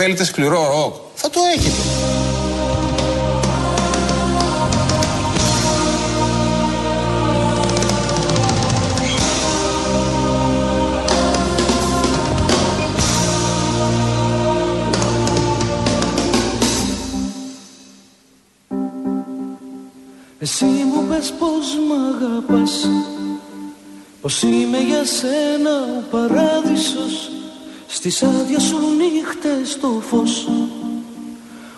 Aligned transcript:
Θέλετε 0.00 0.24
σκληρό 0.24 0.70
ροκ. 0.70 0.94
Θα 1.14 1.30
το 1.30 1.40
έχετε. 1.56 1.76
Εσύ 20.38 20.64
μου 20.64 21.06
πες 21.08 21.32
πως 21.38 21.76
μ' 21.88 22.14
αγαπάς 22.14 22.88
Πως 24.20 24.42
είμαι 24.42 24.78
για 24.78 25.04
σένα 25.04 25.70
ο 25.70 26.04
παράδεισος 26.10 27.37
Στις 27.90 28.22
άδειες 28.22 28.62
σου 28.62 28.76
νύχτες 28.96 29.80
το 29.80 30.02
φως. 30.10 30.48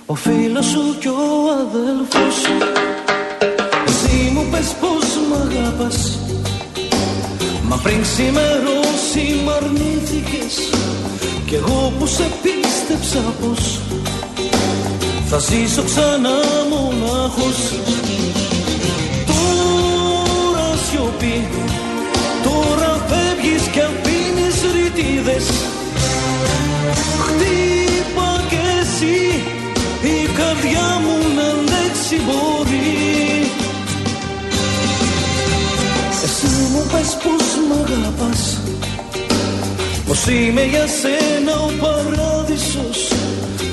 Ο 0.07 0.15
φίλος 0.15 0.67
σου 0.67 0.97
κι 1.01 1.09
ο 1.09 1.51
αδέλφος. 1.61 2.35
Σου 2.35 2.53
Εσύ 3.87 4.31
μου 4.35 4.47
πες 4.51 4.75
πως 4.81 5.07
μ' 5.29 5.35
αγαπάς. 5.35 6.19
Μα 7.69 7.77
πριν 7.77 8.03
ξημερώσει 8.03 9.41
μ' 9.45 9.51
αρνήθηκες. 9.51 10.71
Κι 11.47 11.55
εγώ 11.55 11.93
που 11.99 12.07
σε 12.07 12.31
πίστεψα 12.43 13.35
πως 13.41 13.81
Θα 15.27 15.39
ζήσω 15.39 15.83
ξανά 15.83 16.39
μονάχος. 16.71 17.59
Τώρα 19.27 20.77
σιωπή 20.77 21.49
αντέξει 32.11 32.25
μπορεί 32.27 33.47
Εσύ 36.25 36.47
μου 36.73 36.87
πες 36.93 37.17
πως 37.23 37.45
μ' 37.69 37.73
αγαπάς 37.73 38.61
Πως 40.07 40.27
είμαι 40.27 40.65
για 40.65 40.87
σένα 40.87 41.53
ο 41.53 41.71
παράδεισος 41.81 43.13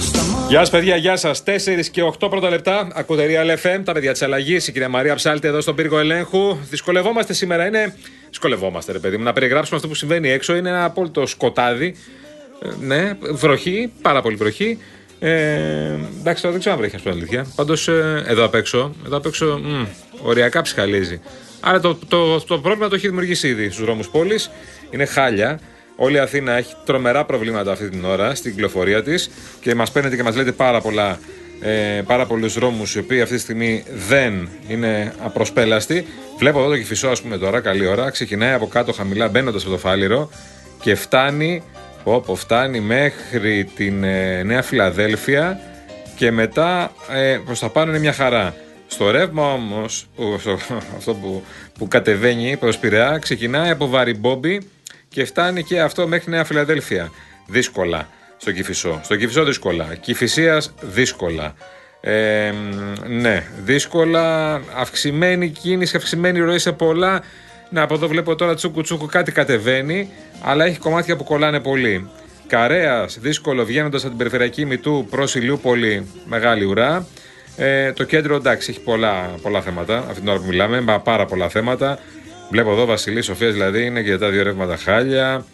Στα 0.02 0.22
μάτια 0.22 0.48
Γεια 0.50 0.60
σας, 0.60 0.70
παιδιά, 0.70 0.96
γεια 0.96 1.16
σας. 1.16 1.44
4 1.44 1.90
και 1.92 2.02
8 2.04 2.30
πρώτα 2.30 2.50
λεπτά. 2.50 2.88
Ακούτε 2.94 3.26
Real 3.30 3.66
FM, 3.66 3.82
τα 3.84 3.92
παιδιά 3.92 4.12
της 4.12 4.22
αλλαγής. 4.22 4.68
Η 4.68 4.72
κυρία 4.72 4.90
Μαρία 4.90 5.16
Ψάλτη 5.16 5.48
εδώ 5.48 5.62
στον 5.62 5.76
πύργο 5.76 6.00
ελέγχου. 6.00 6.58
Δυσκολευόμαστε 6.70 7.34
σήμερα. 7.34 7.66
Είναι. 7.66 7.96
Δυσκολευόμαστε, 8.30 8.92
ρε 8.92 9.00
παιδί 9.00 9.18
μου, 9.18 9.24
να 9.24 9.34
περιγράψουμε 9.34 9.76
αυτό 9.76 9.88
που 9.88 9.96
συμβαίνει 9.96 10.30
έξω. 10.30 10.56
Είναι 10.56 10.70
ένα 10.70 10.84
απόλυτο 10.84 11.26
σκοτάδι. 11.26 11.96
Ε, 12.62 12.68
ναι, 12.80 13.12
βροχή, 13.32 13.92
πάρα 14.02 14.22
πολύ 14.22 14.36
βροχή. 14.36 14.78
Ε, 15.20 15.30
εντάξει, 16.20 16.42
τώρα 16.42 16.52
δεν 16.52 16.60
ξέρω 16.60 16.74
αν 16.74 16.80
βρέχει, 16.80 16.96
ας 16.96 17.02
πούμε 17.02 17.16
αλήθεια. 17.16 17.46
Πάντως 17.56 17.88
ε, 17.88 18.24
εδώ 18.28 18.46
απ' 18.46 18.56
έξω, 18.56 18.96
εδώ 19.06 19.18
απ' 19.18 19.26
έξω 19.26 19.60
μ, 19.64 19.86
οριακά 20.22 20.62
ψυχαλίζει. 20.62 21.22
Άρα 21.60 21.80
το, 21.80 21.96
το, 22.08 22.42
το 22.42 22.60
πρόβλημα 22.60 22.88
το 22.88 22.96
έχει 22.96 23.08
δημιουργήσει 23.08 23.48
ήδη 23.48 23.70
στους 23.70 23.86
δρόμους 23.86 24.10
πόλης. 24.10 24.50
Είναι 24.90 25.06
χάλια. 25.06 25.60
Όλη 25.96 26.16
η 26.16 26.20
Αθήνα 26.20 26.52
έχει 26.52 26.74
τρομερά 26.86 27.26
προβλήματα 27.26 27.72
αυτή 27.72 27.90
την 27.90 28.06
ώρα 28.06 28.36
στην 28.36 28.52
κυκλοφορία 28.52 29.04
της 29.04 29.30
και 29.62 29.76
μας 29.76 29.92
παίρνετε 29.92 30.16
και 30.16 30.24
μας 30.24 30.36
λέτε 30.36 30.52
πάρα 30.52 30.82
πολλά. 30.82 31.20
Ε, 31.62 32.02
πάρα 32.06 32.26
πολλούς 32.26 32.54
δρόμους 32.54 32.96
οι 32.96 33.00
οποίοι 33.00 33.22
αυτή 33.22 33.36
τη 33.36 33.42
στιγμή 33.42 33.84
δεν 34.08 34.50
είναι 34.68 35.14
απροσπέλαστοι. 35.24 36.06
Βλέπω 36.38 36.60
εδώ 36.60 36.70
το 36.70 36.78
κυφισό, 36.78 37.08
ας 37.08 37.22
πούμε 37.22 37.38
τώρα, 37.38 37.60
καλή 37.60 37.88
ώρα. 37.88 38.10
Ξεκινάει 38.10 38.54
από 38.54 38.68
κάτω 38.68 38.94
χαμηλά, 38.94 39.28
μπαίνοντας 39.28 39.62
από 39.62 39.72
το 39.72 39.78
φάληρο 39.78 40.30
και 40.82 40.96
φτάνει, 40.96 41.64
όπου 42.16 42.36
φτάνει 42.36 42.80
μέχρι 42.80 43.72
την 43.76 44.04
ε, 44.04 44.44
Νέα 44.44 44.62
Φιλαδέλφια 44.62 45.60
και 46.16 46.32
μετά 46.32 46.92
ε, 47.12 47.40
προς 47.46 47.60
τα 47.60 47.70
πάνω 47.70 47.90
είναι 47.90 48.00
μια 48.00 48.14
χαρά. 48.14 48.56
Στο 48.88 49.12
ρεύμα 49.12 49.54
όμως, 49.54 50.10
αυτό 50.98 51.14
που, 51.14 51.44
που 51.78 51.88
κατεβαίνει 51.88 52.58
προς 52.58 52.78
Πειραιά, 52.78 53.18
ξεκινάει 53.18 53.70
από 53.70 53.88
Βαριμπόμπι 53.88 54.68
και 55.10 55.26
φτάνει 55.26 55.64
και 55.64 55.82
αυτό 55.82 56.08
μέχρι 56.08 56.32
Νέα 56.32 56.44
Φιλαδέλφια. 56.44 57.12
Δύσκολα 57.48 58.08
στο 58.38 58.52
Κηφισό. 58.52 59.00
Στο 59.04 59.16
Κηφισό 59.16 59.44
δύσκολα. 59.44 59.96
Κηφισίας 59.96 60.74
δύσκολα. 60.82 61.54
Ε, 62.02 62.52
ναι, 63.08 63.44
δύσκολα. 63.64 64.54
Αυξημένη 64.76 65.50
κίνηση, 65.50 65.98
αυξημένη 65.98 66.40
ροή 66.40 66.60
σε 66.60 66.72
πολλά. 66.72 67.22
Να, 67.70 67.82
από 67.82 67.94
εδώ 67.94 68.08
βλέπω 68.08 68.36
τώρα 68.36 68.56
τσούκου 68.56 68.82
τσούκου 68.82 69.06
κάτι 69.06 69.32
κατεβαίνει, 69.32 70.10
αλλά 70.42 70.66
έχει 70.66 70.80
κομμάτια 70.80 71.16
που 71.16 71.24
κολλάνε 71.24 71.60
πολύ. 71.60 72.10
Καρέας, 72.48 73.18
δύσκολο 73.20 73.66
βγαίνοντας 73.66 74.02
από 74.02 74.10
την 74.10 74.18
περιφερειακή 74.18 74.66
μητού 74.66 75.08
προς 75.10 75.36
Ηλιούπολη, 75.36 76.08
μεγάλη 76.26 76.64
ουρά. 76.64 77.08
Ε, 77.58 77.92
το 77.92 78.04
κέντρο 78.04 78.36
εντάξει 78.36 78.70
έχει 78.72 78.80
πολλά, 78.80 79.30
πολλά 79.42 79.62
θέματα 79.62 79.98
αυτή 79.98 80.20
την 80.20 80.28
ώρα 80.30 80.40
που 80.40 80.46
μιλάμε, 80.46 80.82
μα 80.82 81.00
πάρα 81.00 81.26
πολλά 81.26 81.50
θέματα. 81.50 82.00
Βλέπω 82.50 82.72
εδώ 82.72 82.86
Βασιλής 82.86 83.26
Σοφίας 83.26 83.54
δηλαδή 83.54 83.86
είναι 83.86 84.02
και 84.02 84.18
τα 84.18 84.30
δύο 84.30 84.44
ρεύματα 84.44 84.78
χάλια. 84.78 85.46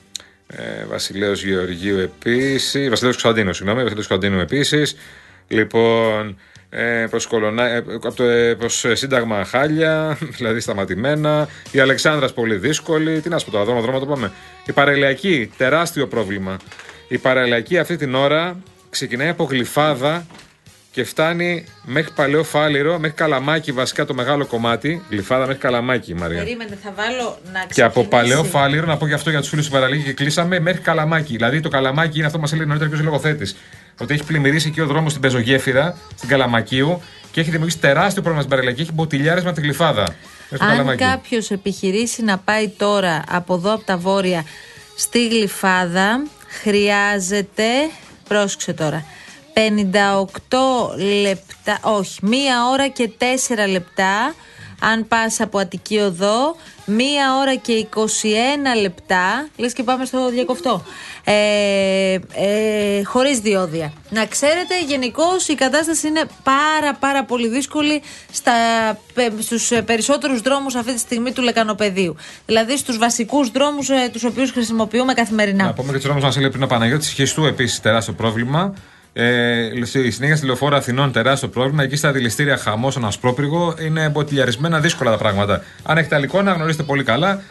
Ε, 0.47 0.85
Βασιλέος 0.89 1.43
Γεωργίου 1.43 1.99
επίσης. 1.99 2.89
Βασιλέος 2.89 3.21
Κωνσταντίνου, 3.21 3.53
συγγνώμη. 3.53 3.83
Βασιλέος 3.83 4.07
Κωνσταντίνου 4.07 4.41
επίσης. 4.41 4.95
Λοιπόν, 5.47 6.39
ε, 6.75 7.07
προς, 7.09 7.27
Κολονά, 7.27 7.65
ε, 7.65 7.77
από 7.77 8.13
το, 8.13 8.23
ε, 8.23 8.53
προς 8.55 8.85
ε, 8.85 8.95
Σύνταγμα 8.95 9.45
Χάλια, 9.45 10.17
δηλαδή 10.37 10.59
σταματημένα. 10.59 11.47
Η 11.71 11.79
Αλεξάνδρας 11.79 12.33
πολύ 12.33 12.55
δύσκολη. 12.55 13.21
Τι 13.21 13.29
να 13.29 13.37
σου 13.37 13.45
πω 13.45 13.51
τώρα, 13.51 13.63
δρόμο, 13.63 13.81
δρόμο 13.81 13.99
το 13.99 14.05
πάμε. 14.05 14.31
Η 14.65 14.71
Παραλιακή, 14.71 15.51
τεράστιο 15.57 16.07
πρόβλημα. 16.07 16.57
Η 17.07 17.17
Παραλιακή 17.17 17.77
αυτή 17.77 17.95
την 17.95 18.15
ώρα 18.15 18.57
ξεκινάει 18.89 19.27
από 19.27 19.43
γλυφάδα 19.43 20.25
και 20.93 21.03
φτάνει 21.03 21.65
μέχρι 21.83 22.11
παλαιό 22.15 22.43
φάληρο, 22.43 22.99
μέχρι 22.99 23.17
καλαμάκι 23.17 23.71
βασικά 23.71 24.05
το 24.05 24.13
μεγάλο 24.13 24.45
κομμάτι. 24.45 25.01
Γλυφάδα 25.09 25.45
μέχρι 25.45 25.61
καλαμάκι, 25.61 26.13
Μαρία. 26.13 26.37
Περίμενε, 26.37 26.77
θα 26.83 26.93
βάλω 26.95 27.23
να 27.27 27.35
ξεκινήσει. 27.41 27.73
Και 27.73 27.83
από 27.83 28.03
παλαιό 28.03 28.43
φάληρο, 28.43 28.85
να 28.85 28.97
πω 28.97 29.07
και 29.07 29.13
αυτό 29.13 29.29
για 29.29 29.39
τους 29.39 29.49
φίλους 29.49 29.65
του 29.65 29.71
Παραλίγη 29.71 30.03
και 30.03 30.13
κλείσαμε, 30.13 30.59
μέχρι 30.59 30.81
καλαμάκι. 30.81 31.33
Δηλαδή 31.33 31.59
το 31.59 31.69
καλαμάκι 31.69 32.17
είναι 32.17 32.25
αυτό 32.25 32.37
που 32.37 32.43
μας 32.43 32.53
έλεγε 32.53 32.67
νωρίτερα 32.67 32.89
και 32.95 33.01
ο 33.01 33.03
λογοθέτης. 33.03 33.55
Ότι 34.01 34.13
έχει 34.13 34.23
πλημμυρίσει 34.23 34.67
εκεί 34.67 34.81
ο 34.81 34.85
δρόμος 34.85 35.09
στην 35.11 35.21
Πεζογέφυρα, 35.21 35.97
στην 36.15 36.29
Καλαμακίου 36.29 37.01
και 37.31 37.39
έχει 37.39 37.49
δημιουργήσει 37.49 37.81
τεράστιο 37.81 38.21
πρόβλημα 38.21 38.39
στην 38.39 38.49
Παραλιακή. 38.49 38.81
Έχει 38.81 38.91
μποτιλιάρισμα 38.93 39.49
από 39.49 39.59
τη 39.59 39.63
γλυφάδα. 39.65 40.01
Μέχρι 40.49 40.57
το 40.57 40.65
Αν 40.65 40.69
Καλαμάκι. 40.69 41.03
κάποιος 41.03 41.51
επιχειρήσει 41.51 42.23
να 42.23 42.37
πάει 42.37 42.69
τώρα 42.69 43.23
από 43.29 43.53
εδώ 43.53 43.73
από 43.73 43.83
τα 43.83 43.97
βόρεια 43.97 44.45
στη 44.95 45.27
Γλυφάδα, 45.27 46.23
χρειάζεται. 46.61 47.63
Πρόσεξε 48.27 48.73
τώρα. 48.73 49.05
58 49.53 50.97
λεπτά, 51.21 51.79
όχι, 51.81 52.19
μία 52.21 52.67
ώρα 52.71 52.87
και 52.87 53.09
4 53.19 53.67
λεπτά 53.69 54.33
αν 54.85 55.07
πας 55.07 55.39
από 55.39 55.57
Αττική 55.59 55.97
Οδό, 55.97 56.55
μία 56.85 57.37
ώρα 57.41 57.55
και 57.55 57.87
21 57.95 58.81
λεπτά, 58.81 59.47
λες 59.57 59.73
και 59.73 59.83
πάμε 59.83 60.05
στο 60.05 60.29
διακοφτό, 60.29 60.83
ε, 61.23 61.33
ε, 62.33 63.03
χωρίς 63.03 63.39
διόδια. 63.39 63.93
Να 64.09 64.25
ξέρετε, 64.25 64.81
γενικώς 64.87 65.47
η 65.47 65.55
κατάσταση 65.55 66.07
είναι 66.07 66.23
πάρα 66.43 66.93
πάρα 66.99 67.23
πολύ 67.23 67.47
δύσκολη 67.47 68.01
στα, 68.31 68.51
πε- 69.13 69.41
στους 69.41 69.71
ε, 69.71 69.81
περισσότερους 69.81 70.41
δρόμους 70.41 70.75
αυτή 70.75 70.93
τη 70.93 70.99
στιγμή 70.99 71.31
του 71.31 71.41
λεκανοπεδίου. 71.41 72.15
Δηλαδή 72.45 72.77
στους 72.77 72.97
βασικούς 72.97 73.49
δρόμους 73.51 73.89
ε, 73.89 74.09
τους 74.11 74.23
οποίους 74.23 74.51
χρησιμοποιούμε 74.51 75.13
καθημερινά. 75.13 75.63
Να 75.65 75.73
πούμε 75.73 75.87
και 75.87 75.93
τους 75.97 76.03
δρόμους 76.05 76.23
μα 76.23 76.29
έλεγε 76.29 76.49
πριν 76.49 76.63
ο 76.63 76.67
Παναγιώτης. 76.67 77.09
Χιστού 77.11 77.45
επίσης 77.45 77.79
τεράστιο 77.79 78.13
πρόβλημα. 78.13 78.73
Ε, 79.13 79.69
στη 79.85 80.11
συνέχεια 80.11 80.35
στη 80.35 80.45
λεωφόρο 80.45 80.75
Αθηνών 80.75 81.11
τεράστιο 81.11 81.47
πρόβλημα. 81.47 81.83
Εκεί 81.83 81.95
στα 81.95 82.11
δηληστήρια 82.11 82.57
χαμός, 82.57 82.95
ένας 82.95 83.09
ασπρόπυργο. 83.09 83.75
Είναι 83.79 84.09
μποτιλιαρισμένα 84.09 84.79
δύσκολα 84.79 85.11
τα 85.11 85.17
πράγματα. 85.17 85.63
Αν 85.83 85.97
έχετε 85.97 86.15
άλλη 86.15 86.25
εικόνα, 86.25 86.51
γνωρίζετε 86.51 86.83
πολύ 86.83 87.03
καλά. 87.03 87.41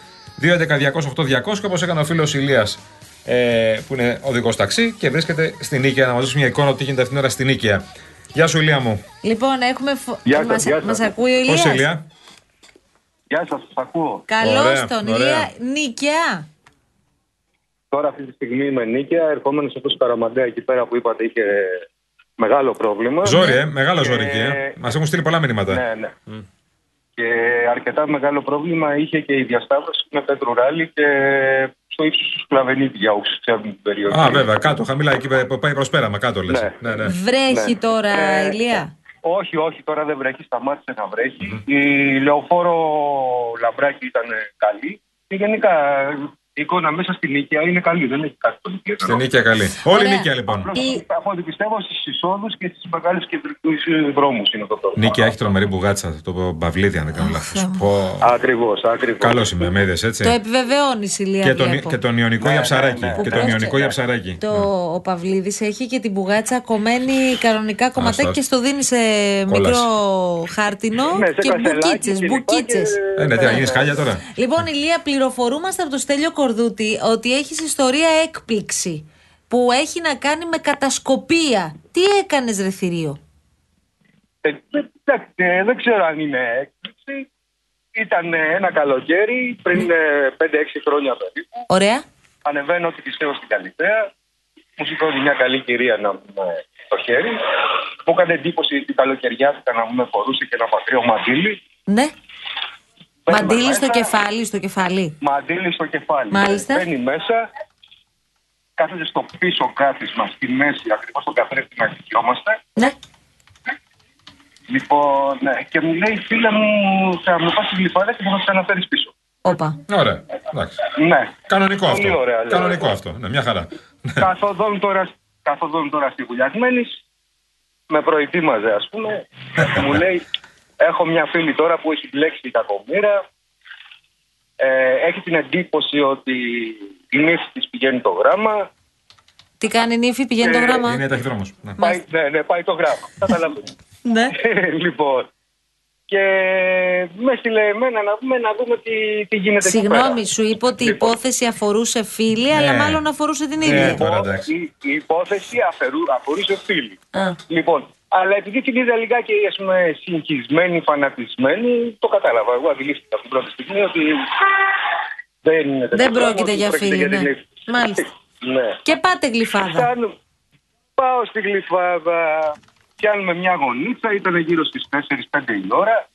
2.11.200.8.200 0.41 1.59
και 1.61 1.67
όπως 1.67 1.83
έκανε 1.83 2.00
ο 2.00 2.05
φίλος 2.05 2.34
Ηλίας 2.34 2.78
ε, 3.25 3.78
που 3.89 3.95
είναι 3.95 4.19
οδηγός 4.23 4.56
ταξί 4.56 4.93
και 4.99 5.11
βρίσκεται 5.11 5.55
στην 5.61 5.81
Νίκαια 5.81 6.06
να 6.06 6.12
μας 6.12 6.23
δώσει 6.23 6.37
μια 6.37 6.47
εικόνα 6.47 6.69
ότι 6.69 6.84
γίνεται 6.84 7.03
αυτήν 7.03 7.17
την 7.17 7.25
ώρα 7.25 7.32
στην 7.32 7.47
Νίκαια. 7.47 7.85
Γεια 8.32 8.47
σου, 8.47 8.61
Ηλία 8.61 8.81
μου. 8.81 9.05
Λοιπόν, 9.23 9.61
έχουμε. 9.61 9.94
Φο... 9.94 10.19
Γεια 10.25 10.37
σας, 10.37 10.47
μας, 10.47 10.65
γεια 10.65 10.75
σας. 10.75 10.85
μας 10.85 11.00
ακούει 11.00 11.32
ο 11.32 11.47
Πώς 11.47 11.47
Ηλίας. 11.47 11.75
Ηλία; 11.75 12.06
Γεια 13.26 13.47
σας, 13.49 13.61
σας 13.61 13.73
ακούω. 13.75 14.23
Καλώς 14.25 14.67
Ωραία, 14.67 14.87
τον 14.87 15.08
ωραία. 15.08 15.17
Ηλία. 15.17 15.50
Νίκαια. 15.73 16.47
Τώρα 17.94 18.09
αυτή 18.09 18.23
τη 18.23 18.33
στιγμή 18.33 18.65
είμαι 18.67 18.85
νίκαια, 18.85 19.29
ερχόμενος 19.31 19.77
από 19.77 19.89
το 19.89 19.97
Καραμαντέα 19.97 20.44
εκεί 20.44 20.61
πέρα 20.61 20.87
που 20.87 20.97
είπατε 20.97 21.25
είχε 21.25 21.44
μεγάλο 22.35 22.73
πρόβλημα. 22.73 23.25
Ζόρι, 23.25 23.53
ε, 23.53 23.65
μεγάλο 23.65 24.00
Και- 24.00 24.11
ζόρι 24.11 24.25
εκεί. 24.25 24.39
Ε. 24.39 24.73
Μας 24.79 24.94
έχουν 24.94 25.06
στείλει 25.06 25.23
πολλά 25.23 25.39
μηνύματα. 25.41 25.75
Ναι, 25.75 25.94
ναι. 26.00 26.11
Και 27.15 27.25
αρκετά 27.71 28.06
μεγάλο 28.09 28.43
πρόβλημα 28.43 28.97
είχε 28.97 29.21
και 29.21 29.35
η 29.37 29.43
διασταύρωση 29.43 30.06
με 30.11 30.21
Πέτρου 30.21 30.55
Ράλι 30.55 30.89
και 30.94 31.06
στο 31.87 32.05
ύψος 32.05 32.31
του 32.33 32.39
Σκλαβενίτη 32.41 32.97
για 32.97 33.12
όσους 33.12 33.41
ξέρουν 33.41 33.62
την 33.62 33.83
περιοχή. 33.83 34.21
Α, 34.21 34.29
βέβαια, 34.31 34.56
κάτω, 34.56 34.85
χαμηλά, 34.85 35.12
εκεί 35.12 35.47
που 35.47 35.59
πάει 35.59 35.75
προς 35.75 35.91
πέραμα, 35.91 36.19
κάτω 36.19 36.43
λες. 36.43 36.62
Ναι. 36.62 36.73
Ναι, 36.81 36.94
ναι. 36.94 37.05
Βρέχει 37.06 37.73
Ναι. 37.73 37.79
τώρα, 37.79 38.19
Ε, 38.21 38.47
Ηλία; 38.53 38.97
Όχι, 39.21 39.56
όχι, 39.56 39.83
τώρα 39.83 40.05
δεν 40.05 40.17
βρέχει, 40.19 40.43
σταμάτησε 40.43 40.94
να 40.97 41.06
βρέχει. 41.06 41.62
Η 41.67 41.81
λεωφόρο 42.21 42.77
Λαμπράκη 43.61 44.06
ήταν 44.06 44.25
καλή. 44.56 45.00
Και 45.27 45.37
γενικά 45.37 45.71
η 46.54 46.60
εικόνα 46.62 46.90
μέσα 46.93 47.12
στην 47.12 47.31
νίκαια 47.31 47.60
είναι 47.62 47.81
καλή. 47.81 48.06
Δεν 48.06 48.22
έχει 48.22 48.37
κάτι 48.38 48.58
πολύ 48.62 48.76
ιδιαίτερο. 48.84 49.10
Στην 49.12 49.16
νίκαια 49.22 49.43
καλή. 49.43 49.66
Όλη 49.84 49.96
Ωραία. 49.99 50.10
νίκαια 50.16 50.34
λοιπόν. 50.34 50.58
Η- 50.75 51.04
Από 51.06 51.31
ό,τι 51.31 51.43
πιστεύω 51.43 51.81
στις 51.81 52.06
εισόδους 52.06 52.56
και 52.58 52.66
στις 52.76 52.84
μεγάλες 52.93 53.26
κεντρικούς 53.31 53.81
δρόμους 54.14 54.52
είναι 54.52 54.66
το 54.69 54.76
πρόβλημα. 54.76 55.06
Νίκαια 55.06 55.26
έχει 55.26 55.37
τρομερή 55.37 55.66
μπουγάτσα, 55.66 56.20
το 56.25 56.56
παυλίδι 56.58 56.99
αν 56.99 57.04
δεν 57.04 57.14
κάνω 57.14 57.28
λάθος. 57.32 57.69
Ακριβώς, 58.34 58.82
ακριβώς. 58.84 59.19
Καλός 59.19 59.50
είμαι, 59.52 59.70
με 59.70 59.81
είδες, 59.81 60.02
έτσι; 60.02 60.22
Το 60.22 60.28
επιβεβαιώνει 60.31 61.08
η 61.19 61.25
Λία. 61.25 61.43
Και 61.43 61.54
τον, 61.54 61.69
βλέπω. 61.69 61.88
και 61.88 61.99
τον 61.99 62.19
Ιωνικό 62.19 62.44
Ναι, 62.44 62.50
για 62.50 62.60
ναι, 62.60 62.66
ψαράκι. 62.66 63.00
ναι. 63.00 63.08
Και 63.08 63.14
τον 63.14 63.25
Πρόσεξε. 63.31 63.50
Ιωνικό 63.50 63.76
για 63.78 63.88
ψαράκι. 63.88 64.37
Το, 64.40 64.52
ο 64.94 65.00
Παυλίδης 65.00 65.60
έχει 65.60 65.87
και 65.87 65.98
την 66.00 66.10
μπουγάτσα 66.12 66.60
κομμένη 66.60 67.12
κανονικά 67.40 67.90
κομματάκι 67.90 68.20
άστο. 68.20 68.32
και 68.32 68.40
στο 68.43 68.60
δίνει 68.60 68.82
σε 68.84 68.96
μικρό 69.50 69.76
χάρτινο 70.50 71.05
Ναι, 71.19 71.26
σε 71.26 71.32
και 71.32 71.48
κασελάκι 71.48 71.78
μπουκίτσες, 71.87 72.19
και 72.19 72.25
λοιπά 72.26 72.34
μπουκίτσες. 72.48 72.90
και- 73.16 73.22
Ε, 73.22 73.26
ναι, 73.26 73.37
τι 73.37 73.44
να 73.44 73.50
γίνεις 73.52 73.70
χάλια 73.70 73.94
τώρα. 73.94 74.20
Λοιπόν, 74.34 74.66
Ηλία, 74.66 75.00
πληροφορούμαστε 75.02 75.82
από 75.82 75.90
το 75.90 75.98
Στέλιο 75.98 76.31
Κορδούτη 76.43 76.99
ότι 77.12 77.37
έχεις 77.39 77.61
ιστορία 77.61 78.09
έκπληξη 78.25 78.94
που 79.49 79.69
έχει 79.73 80.00
να 80.00 80.15
κάνει 80.15 80.44
με 80.47 80.59
κατασκοπία. 80.59 81.62
Τι 81.93 82.03
έκανες 82.21 82.56
ρε 82.62 82.71
θηρίο; 82.71 83.12
Ε, 84.41 84.49
εντάξει, 84.49 85.33
ε, 85.35 85.65
δεν 85.65 85.77
ξέρω 85.77 86.05
αν 86.05 86.19
είναι 86.21 86.41
έκπληξη. 86.61 87.31
Ήταν 87.91 88.35
ε, 88.35 88.55
ένα 88.59 88.73
καλοκαίρι 88.73 89.59
πριν 89.62 89.91
ε, 89.91 89.97
5-6 90.39 90.44
χρόνια 90.87 91.17
περίπου. 91.17 91.56
Ωραία. 91.67 92.03
Ανεβαίνω 92.43 92.89
ότι 92.89 93.03
πιστεύω 93.03 93.35
στην 93.35 93.49
Καλυθέα. 93.49 94.12
Μου 94.77 94.87
σηκώνει 94.87 95.21
μια 95.21 95.33
καλή 95.33 95.61
κυρία 95.61 95.97
να 95.97 96.11
πούμε 96.15 96.44
στο 96.85 96.97
χέρι. 96.97 97.31
Μου 98.06 98.15
έκανε 98.17 98.33
εντύπωση 98.33 98.85
την 98.85 98.94
καλοκαιριάτικα 98.94 99.73
να 99.73 99.85
μου 99.85 100.09
φορούσε 100.12 100.44
και 100.44 100.56
ένα 100.59 100.67
πατρίο 100.67 101.03
μαντίλι. 101.05 101.62
Ναι. 101.85 102.06
Μπαίνουμε 103.24 103.42
Μαντίλι 103.54 103.72
στο 103.74 103.86
μέσα. 103.86 103.92
κεφάλι, 104.00 104.44
στο 104.44 104.58
κεφάλι. 104.58 105.16
Μαντίλι 105.20 105.72
στο 105.72 105.86
κεφάλι. 105.86 106.30
Μάλιστα. 106.30 106.74
Μπαίνει 106.76 106.96
μέσα. 106.98 107.50
Κάθεται 108.74 109.04
στο 109.04 109.24
πίσω 109.38 109.72
κάθισμα 109.74 110.26
στη 110.26 110.48
μέση, 110.48 110.82
ακριβώς 110.92 111.22
στον 111.22 111.34
καθρέφτη 111.34 111.74
να 111.78 111.86
δικαιόμαστε. 111.86 112.60
Ναι. 112.72 112.90
Λοιπόν, 114.66 115.38
ναι, 115.40 115.52
και 115.70 115.80
μου 115.80 115.92
λέει 115.94 116.16
φίλε 116.26 116.50
μου, 116.50 117.20
θα 117.24 117.38
με 117.40 117.50
πα 117.54 117.62
στη 117.62 117.74
γλυφάδα 117.76 118.12
και 118.12 118.22
θα 118.22 118.30
μας 118.30 118.44
ξαναφέρεις 118.44 118.88
πίσω. 118.88 119.14
Όπα. 119.40 119.80
Ωραία. 119.92 120.24
Εντάξει. 120.52 120.78
Ναι. 120.96 121.28
Κανονικό 121.46 121.90
Πολύ 121.90 122.06
αυτό. 122.08 122.19
ωραία, 122.20 122.38
λέω. 122.40 122.48
Κανονικό 122.48 122.86
αυτό. 122.88 123.12
Ναι, 123.12 123.28
μια 123.28 123.42
χαρά. 123.42 123.69
Καθοδόν 124.14 124.80
τώρα, 124.80 125.10
καθοδόν 125.42 125.90
τώρα 125.90 126.10
στη 126.10 126.22
Γουλιασμένη, 126.22 126.82
με 127.86 128.02
προετοίμαζε 128.02 128.70
ας 128.72 128.88
πούμε. 128.90 129.26
μου 129.84 129.92
λέει, 129.92 130.22
έχω 130.88 131.05
μια 131.06 131.26
φίλη 131.26 131.55
τώρα 131.55 131.79
που 131.79 131.93
έχει 131.93 132.08
μπλέξει 132.12 132.40
η 132.43 132.50
κακομήρα. 132.50 133.29
Ε, 134.56 134.94
έχει 135.08 135.20
την 135.20 135.34
εντύπωση 135.34 136.00
ότι 136.00 136.32
η 137.11 137.19
νύφη 137.19 137.44
της 137.52 137.69
πηγαίνει 137.70 138.00
το 138.00 138.11
γράμμα. 138.11 138.70
Τι 139.58 139.69
κάνει 139.69 139.94
η 139.94 139.99
νύφη, 139.99 140.26
πηγαίνει 140.26 140.52
το 140.52 140.58
Ε, 140.58 140.61
γράμμα; 140.61 140.93
Είναι 140.93 141.08
ταχυδρόμος. 141.08 141.52
Ναι. 141.62 141.75
Πάει, 141.75 142.05
ναι, 142.11 142.29
ναι, 142.29 142.43
πάει 142.43 142.62
το 142.62 142.73
γράμμα. 142.73 143.08
Καταλαβαίνω. 143.19 143.64
Ναι. 144.02 144.29
λοιπόν. 144.79 145.31
Και 146.05 146.19
με 147.17 147.32
έστειλε 147.32 147.67
εμένα 147.67 148.02
να 148.02 148.17
δούμε, 148.20 148.38
να 148.38 148.55
δούμε 148.55 148.76
τι, 148.76 149.26
τι 149.29 149.37
γίνεται 149.37 149.69
εκεί 149.69 149.81
πέρα. 149.88 149.94
Συγγνώμη, 149.94 150.26
σου 150.26 150.43
είπε 150.43 150.67
ότι 150.67 150.84
η 150.84 150.87
Λοιπόν. 150.87 151.08
υπόθεση 151.11 151.46
αφορούσε 151.46 152.05
φίλη, 152.05 152.55
αλλά 152.55 152.73
Ναι. 152.73 152.79
μάλλον 152.79 153.06
αφορούσε 153.06 153.49
την 153.49 153.61
ίδια. 153.61 153.87
Ναι. 153.87 153.94
Τώρα, 153.94 154.17
εντάξει. 154.17 154.55
η, 154.55 154.73
η 154.82 154.93
υπόθεση 154.93 155.58
αφαιρού, 155.69 155.99
αφορούσε 156.17 156.56
φίλη. 156.56 156.99
Α. 157.11 157.20
Λοιπόν, 157.49 157.87
αλλά 158.20 158.37
επειδή 158.37 158.62
την 158.62 158.76
είδα 158.76 158.97
λιγάκι 158.97 159.32
ας 159.49 159.56
πούμε, 159.56 159.97
συγχυσμένη, 160.03 160.81
φανατισμένη, 160.81 161.97
το 161.99 162.09
κατάλαβα. 162.09 162.53
Εγώ 162.55 162.69
αντιλήφθηκα 162.69 163.09
από 163.17 163.23
την 163.23 163.31
πρώτη 163.31 163.50
στιγμή 163.50 163.81
ότι 163.81 164.00
δεν 165.41 165.69
είναι 165.69 165.88
τέτοιο 165.88 165.97
Δεν 165.97 166.12
πράγμα, 166.12 166.29
πρόκειται 166.29 166.50
ότι 166.50 166.61
για 166.61 166.69
πρόκειται 166.69 166.94
φίλη, 166.94 166.97
για 166.97 167.09
την 167.09 167.23
ναι. 167.23 167.29
νύφη. 167.29 167.44
Μάλιστα. 167.67 168.06
ναι. 168.55 168.69
Και 168.82 168.97
πάτε 168.97 169.29
γλυφάδα. 169.29 169.69
Φτάνω- 169.70 170.19
πάω 170.94 171.25
στη 171.25 171.41
γλυφάδα, 171.41 172.20
πιάνουμε 172.97 173.35
μια 173.35 173.55
γονίτσα, 173.55 174.12
ήταν 174.12 174.37
γύρω 174.37 174.65
στις 174.65 174.88
4-5 174.91 175.41
η 175.65 175.67
ώρα 175.70 176.08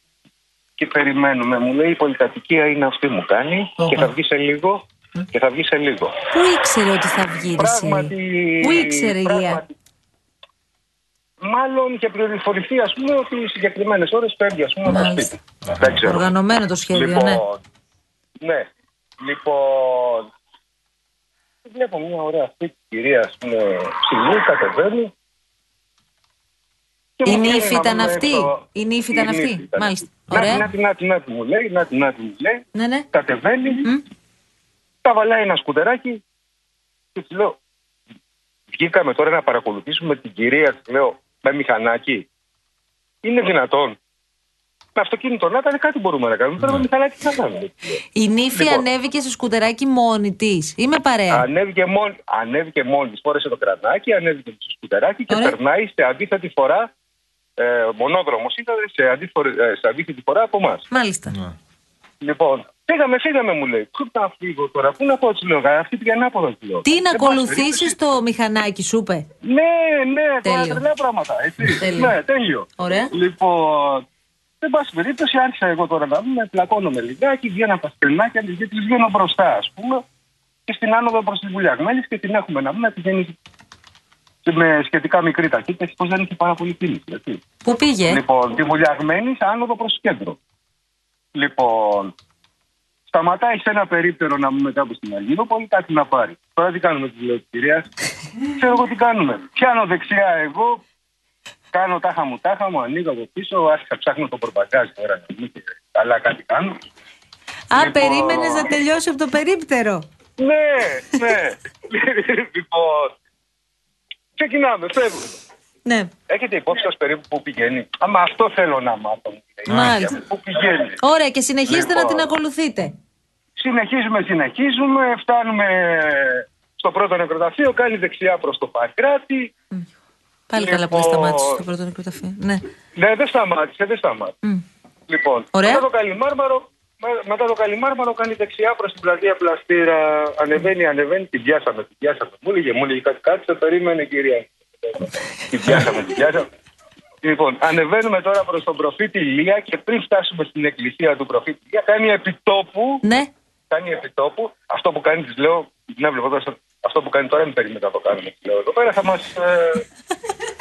και 0.76 0.86
περιμένουμε. 0.86 1.60
Μου 1.60 1.74
λέει 1.74 1.90
η 1.90 1.96
πολυκατοικία 1.96 2.68
είναι 2.68 2.86
αυτή 2.86 3.08
μου 3.08 3.26
κάνει 3.28 3.72
και 3.90 3.96
θα 3.96 4.08
βγει 4.08 4.24
σε 4.24 4.36
λίγο 4.38 4.86
και 5.32 5.40
θα 5.40 5.50
βγει 5.50 5.64
σε 5.64 5.78
λίγο. 5.78 6.12
Πού 6.34 6.40
ήξερε 6.58 6.90
ότι 6.90 7.08
θα 7.08 7.24
βγει 7.28 7.56
ρε 7.56 7.64
εσύ; 7.64 7.88
Πράγματι. 7.88 8.60
Πού 8.64 8.72
ήξερε 8.72 9.20
η 9.20 9.22
Λία; 9.22 9.38
πράγματι. 9.38 9.76
Μάλλον 11.54 11.98
και 11.98 12.10
πληροφορηθεί, 12.10 12.80
ας 12.80 12.94
πούμε, 12.94 13.16
ότι 13.16 13.48
συγκεκριμένες 13.48 14.12
ώρες 14.12 14.36
φεύγει, 14.38 14.64
ας 14.64 14.74
πούμε, 14.74 14.88
από 14.88 14.98
το 14.98 15.04
Μάλιστα. 15.04 15.38
σπίτι. 15.38 15.76
Δεν 15.80 15.96
ξέρω. 15.96 16.14
Οργανωμένο 16.14 16.66
το 16.66 16.76
σχέδιο, 16.76 17.08
λοιπόν, 17.08 17.24
ναι. 17.24 17.36
ναι. 18.40 18.68
Λοιπόν. 19.28 20.32
Βλέπω 21.74 22.00
μια 22.00 22.22
ωραία 22.22 22.44
αυτή 22.44 22.76
κυρία, 22.90 23.20
ας 23.20 23.38
πούμε, 23.40 23.56
ψηλή, 24.02 24.42
κατεβαίνει. 24.46 25.14
Και 27.16 27.32
Η 27.32 27.36
μου 27.36 27.42
νύφη 27.42 27.60
κάνει 27.60 27.74
να 27.74 27.80
ήταν 27.80 27.98
δούμε 27.98 28.04
αυτή; 28.12 28.32
το- 28.32 28.68
Η 28.72 28.86
νύφη 28.86 29.12
ήταν 29.12 29.28
αυτή; 29.28 29.50
ήταν. 29.52 29.80
Μάλιστα. 29.80 30.08
Να, 30.26 30.40
Ωραία. 30.40 30.58
Να, 30.58 30.72
να, 30.74 30.96
να, 31.00 31.24
μου 31.26 31.44
λέει, 31.44 31.70
να, 31.70 31.88
να, 31.90 32.14
μου 32.18 32.36
λέει. 32.40 32.66
Ναι, 32.72 32.88
ναι. 32.88 33.04
Κατεβαίνει, 33.10 33.70
τα 35.02 35.14
βαλάει 35.14 35.42
ένα 35.42 35.56
σκουτεράκι 35.56 36.24
και 37.12 37.22
της 37.22 37.38
λέω, 37.38 37.60
βγήκαμε 38.66 39.14
τώρα 39.14 39.30
να 39.30 39.44
παρακολουθήσουμε 39.44 40.16
την 40.16 40.34
κυρία, 40.34 40.74
της 40.74 40.94
λέω, 40.94 41.20
με 41.42 41.54
μηχανάκι. 41.54 42.30
Είναι 43.22 43.42
δυνατόν. 43.42 44.00
Με 44.94 45.02
αυτοκίνητο 45.04 45.50
να 45.50 45.58
ήταν 45.58 45.80
κάτι 45.80 46.00
μπορούμε 46.00 46.30
να 46.30 46.36
κάνουμε. 46.38 46.60
Τώρα 46.60 46.72
με 46.72 46.80
μηχανάκι 46.80 47.18
τι 47.18 47.24
θα 47.24 47.36
κάνουμε. 47.36 47.72
Η 48.14 48.28
νύφη 48.28 48.64
Λοιπόν. 48.64 48.78
ανέβηκε 48.80 49.20
στο 49.20 49.30
σκουτεράκι 49.30 49.86
μόνη 49.86 50.34
της. 50.36 50.74
Είμαι 50.78 51.00
παρέα. 51.00 51.36
Ανέβηκε 51.36 51.86
μόνη, 51.86 52.16
ανέβηκε 52.26 52.84
μόνη 52.84 53.10
της, 53.10 53.20
φόρεσε 53.24 53.50
το 53.50 53.58
κρανάκι, 53.58 54.14
ανέβηκε 54.14 54.56
στο 54.60 54.72
σκουτεράκι 54.72 55.26
και 55.26 55.36
Ωραία. 55.36 55.50
περνάει 55.50 55.88
σε 55.88 56.04
αντίθετη 56.04 56.50
φορά, 56.56 56.94
ε, 57.54 57.88
μονόδρομος 57.96 58.56
ήταν, 58.56 58.76
σε, 58.94 59.10
αντίφορε- 59.10 59.60
ε, 59.60 59.76
σε 59.76 59.88
αντίθετη 59.88 60.22
φορά 60.22 60.42
από 60.42 60.58
εμάς. 60.58 60.88
Μάλιστα. 60.90 61.30
Ναι. 61.36 61.52
Λοιπόν, 62.18 62.70
φύγαμε, 62.90 63.18
φύγαμε 63.20 63.54
μου 63.54 63.66
λέει. 63.66 63.86
Πού 63.98 64.10
να 64.12 64.34
φύγω 64.38 64.70
τώρα, 64.70 64.92
πού 64.92 65.06
να 65.06 65.18
πω, 65.18 65.34
τη 65.34 65.48
λέω, 65.48 65.58
«Α, 65.58 65.80
αυτή 65.80 65.98
πήγαινε 65.98 66.18
ανάποδα, 66.18 66.56
τη 66.60 66.66
λέω. 66.68 66.82
Τι 66.82 66.90
να 66.92 66.98
Εν 66.98 67.04
πάση 67.04 67.16
ακολουθήσεις 67.16 67.96
περιπτώσει, 67.96 68.16
το 68.16 68.22
μηχανάκι, 68.22 68.84
σου 68.84 68.98
είπε; 68.98 69.28
Ναι, 69.42 69.72
ναι, 70.16 70.28
τώρα 70.42 70.62
Τέλειο. 70.62 70.74
τρελά 70.74 70.94
πράγματα. 70.94 71.34
Έτσι. 71.46 71.80
Τέλειο. 71.80 72.08
Ναι, 72.08 72.24
τέλειο. 72.24 72.68
Ωραία. 72.76 73.08
Λοιπόν, 73.12 74.08
εν 74.60 74.70
πάση 74.70 74.92
περιπτώσει, 74.96 75.38
άρχισα 75.38 75.68
εγώ 75.68 75.88
τώρα 75.88 76.06
να 76.06 76.22
δούμε, 76.22 76.46
πλακώνομαι 76.52 77.02
λιγάκι, 77.02 77.50
βγαίνω 77.50 77.74
από 77.74 77.82
τα 77.82 77.92
σκρινάκια 77.96 78.42
τη, 78.44 78.52
γιατί 78.52 78.76
τη 78.76 78.82
βγαίνω 78.82 79.10
μπροστά, 79.12 79.56
ας 79.62 79.72
πούμε, 79.76 80.04
και 80.64 80.74
στην 80.74 80.94
άνοδο 80.94 81.24
προς 81.24 81.40
τη 81.40 81.48
Βουλιαγμένη 81.48 82.02
και 82.02 82.18
την 82.18 82.36
έχουμε 82.36 82.62
να 82.62 82.72
δούμε, 82.72 82.92
πηγαίνει 82.92 83.38
με 84.54 84.82
σχετικά 84.86 85.22
μικρή 85.22 85.50
ταχύτητα, 85.50 85.84
ευτυχώ 85.84 86.06
δεν 86.06 86.22
είχε 86.22 86.36
πάρα 86.36 86.54
πολύ 86.54 86.74
κίνηση. 86.74 87.04
Έτσι. 87.12 87.42
Πού 87.64 87.76
πήγε; 87.76 88.14
Λοιπόν, 88.14 88.56
τη 88.56 88.64
Βουλιαγμένη 88.64 89.38
άνοδο 89.40 89.76
προς 89.76 89.94
το 89.94 90.00
κέντρο. 90.02 90.38
Λοιπόν, 91.32 92.16
Σταματάει 93.18 93.58
σε 93.58 93.70
ένα 93.70 93.88
περίπτερο 93.88 94.38
να 94.38 94.52
μου 94.52 94.62
μετά 94.62 94.82
από 94.82 94.94
στην 94.94 95.36
Πολύ 95.48 95.68
κάτι 95.68 95.94
να 95.94 96.06
πάρει. 96.06 96.38
Τώρα 96.54 96.72
τι 96.72 96.80
κάνουμε 96.80 97.10
της 97.10 97.22
λέω 97.22 97.38
κυρίας; 97.38 97.88
Ξέρω 98.60 98.74
εγώ 98.78 98.88
τι 98.88 98.96
κάνουμε. 98.96 99.40
Πιάνω 99.54 99.86
δεξιά 99.86 100.28
εγώ, 100.48 100.84
κάνω 101.70 102.00
τάχα 102.00 102.24
μου, 102.26 102.38
τάχα 102.42 102.70
μου, 102.72 102.82
ανοίγω 102.82 103.12
από 103.12 103.30
πίσω, 103.34 103.58
άρχισα 103.60 103.98
ψάχνω 103.98 104.28
το 104.28 104.38
προπαγκάζ 104.38 104.88
τώρα. 104.96 105.26
Καλά 105.92 106.20
κάτι 106.20 106.44
κάνω. 106.44 106.72
Α, 106.72 106.76
λοιπόν... 107.86 107.92
περίμενες 107.92 108.54
να 108.54 108.64
τελειώσει 108.64 109.10
από 109.10 109.18
το 109.18 109.28
περίπτερο. 109.28 110.04
Ναι, 110.36 110.66
ναι. 111.20 111.38
λοιπόν. 112.54 113.10
Ξεκινάμε, 114.34 114.86
φεύγουμε. 114.94 115.28
Ναι. 115.82 116.08
Έχετε 116.26 116.56
υπόψη 116.56 116.84
σας 116.84 116.98
περίπου 116.98 117.22
πού 117.30 117.42
πηγαίνει; 117.42 117.90
Άμα 118.00 118.20
αυτό 118.22 118.52
θέλω 118.56 118.80
να 118.80 118.98
μάθω. 118.98 119.32
Μάλιστα. 119.68 120.24
Πού 120.28 120.40
πηγαίνει; 120.40 120.94
Ωραία, 121.02 121.30
και 121.30 121.42
συνεχίστε 121.42 121.94
λοιπόν. 121.94 122.04
να 122.04 122.06
την 122.06 122.20
ακολουθείτε. 122.20 122.94
Συνεχίζουμε, 123.68 124.22
συνεχίζουμε, 124.22 125.04
φτάνουμε 125.22 125.66
στο 126.76 126.92
πρώτο 126.92 127.18
νεκροταφείο, 127.18 127.74
κάνει 127.74 127.98
δεξιά 127.98 128.38
προς 128.38 128.58
το 128.58 128.68
Παγκράτη. 128.68 129.54
Πάλι 130.48 130.66
καλά 130.68 130.88
που 130.88 130.96
δεν 130.96 131.04
Λοιπόν. 131.06 131.14
σταμάτησε 131.14 131.56
το 131.58 131.64
πρώτο 131.64 131.84
νεκροταφείο. 131.84 132.36
Ναι. 132.40 132.58
Ναι, 133.02 133.16
δεν 133.16 133.28
σταμάτησε, 133.28 133.86
δεν 133.86 133.98
σταμάτησε. 133.98 134.38
Μμ. 134.42 134.58
Λοιπόν, 135.06 135.44
Ωραία. 135.52 135.70
μετά 135.74 135.82
το 135.82 135.90
Καλιμάρμαρο, 135.98 136.58
με- 137.04 137.22
μετά 137.32 137.46
το 137.46 137.54
Καλιμάρμαρο 137.54 138.14
κάνει 138.14 138.34
δεξιά 138.34 138.76
προς 138.76 138.92
την 138.94 139.02
πλατεία 139.02 139.36
Πλαστήρα. 139.36 140.24
Ανεβαίνει, 140.42 140.86
ανεβαίνει, 140.86 141.26
την 141.26 141.44
πιάσαμε, 141.44 141.84
την 141.84 141.96
πιάσαμε. 142.00 142.32
Μου 142.42 142.52
έλεγε, 142.52 142.74
μου 142.74 142.84
έλεγε 142.86 143.00
κάτι, 143.00 143.20
κάτσε, 143.22 143.54
περίμενε 143.54 144.04
κυρία. 144.06 144.48
την 145.50 145.60
πιάσαμε, 145.62 146.04
την 146.04 146.16
πιάσαμε. 146.16 146.48
Λοιπόν, 147.22 147.58
ανεβαίνουμε 147.60 148.22
τώρα 148.22 148.44
προς 148.44 148.64
τον 148.64 148.76
προφήτη 148.76 149.20
Ηλία 149.20 149.60
και 149.60 149.78
πριν 149.78 150.02
φτάσουμε 150.02 150.44
στην 150.44 150.66
εκκλησία 150.66 151.16
του 151.16 151.26
προφήτη 151.26 151.60
Ηλία 151.66 151.82
κάνει 151.86 152.08
επιτόπου 152.10 153.00
Ναι. 153.02 153.22
Κάνει 153.68 153.90
επιτόπου. 153.92 154.52
Αυτό 154.66 154.92
που 154.92 155.02
κάνει, 155.02 155.24
της 155.24 155.38
λέω, 155.38 155.72
την 155.96 156.06
έβλεπα 156.06 156.30
τώρα, 156.30 156.44
αυτό 156.80 157.02
που 157.02 157.10
κάνει 157.10 157.28
τώρα, 157.28 157.44
μην 157.46 157.54
περιμένετε 157.54 157.86
να 157.86 157.92
το 157.92 158.00
κάνουμε. 158.00 158.30
Της 158.30 158.40
λέω, 158.48 158.60
εδώ 158.60 158.72
πέρα 158.74 158.92
θα 158.92 159.04
μας. 159.04 159.36
Ε, 159.36 159.72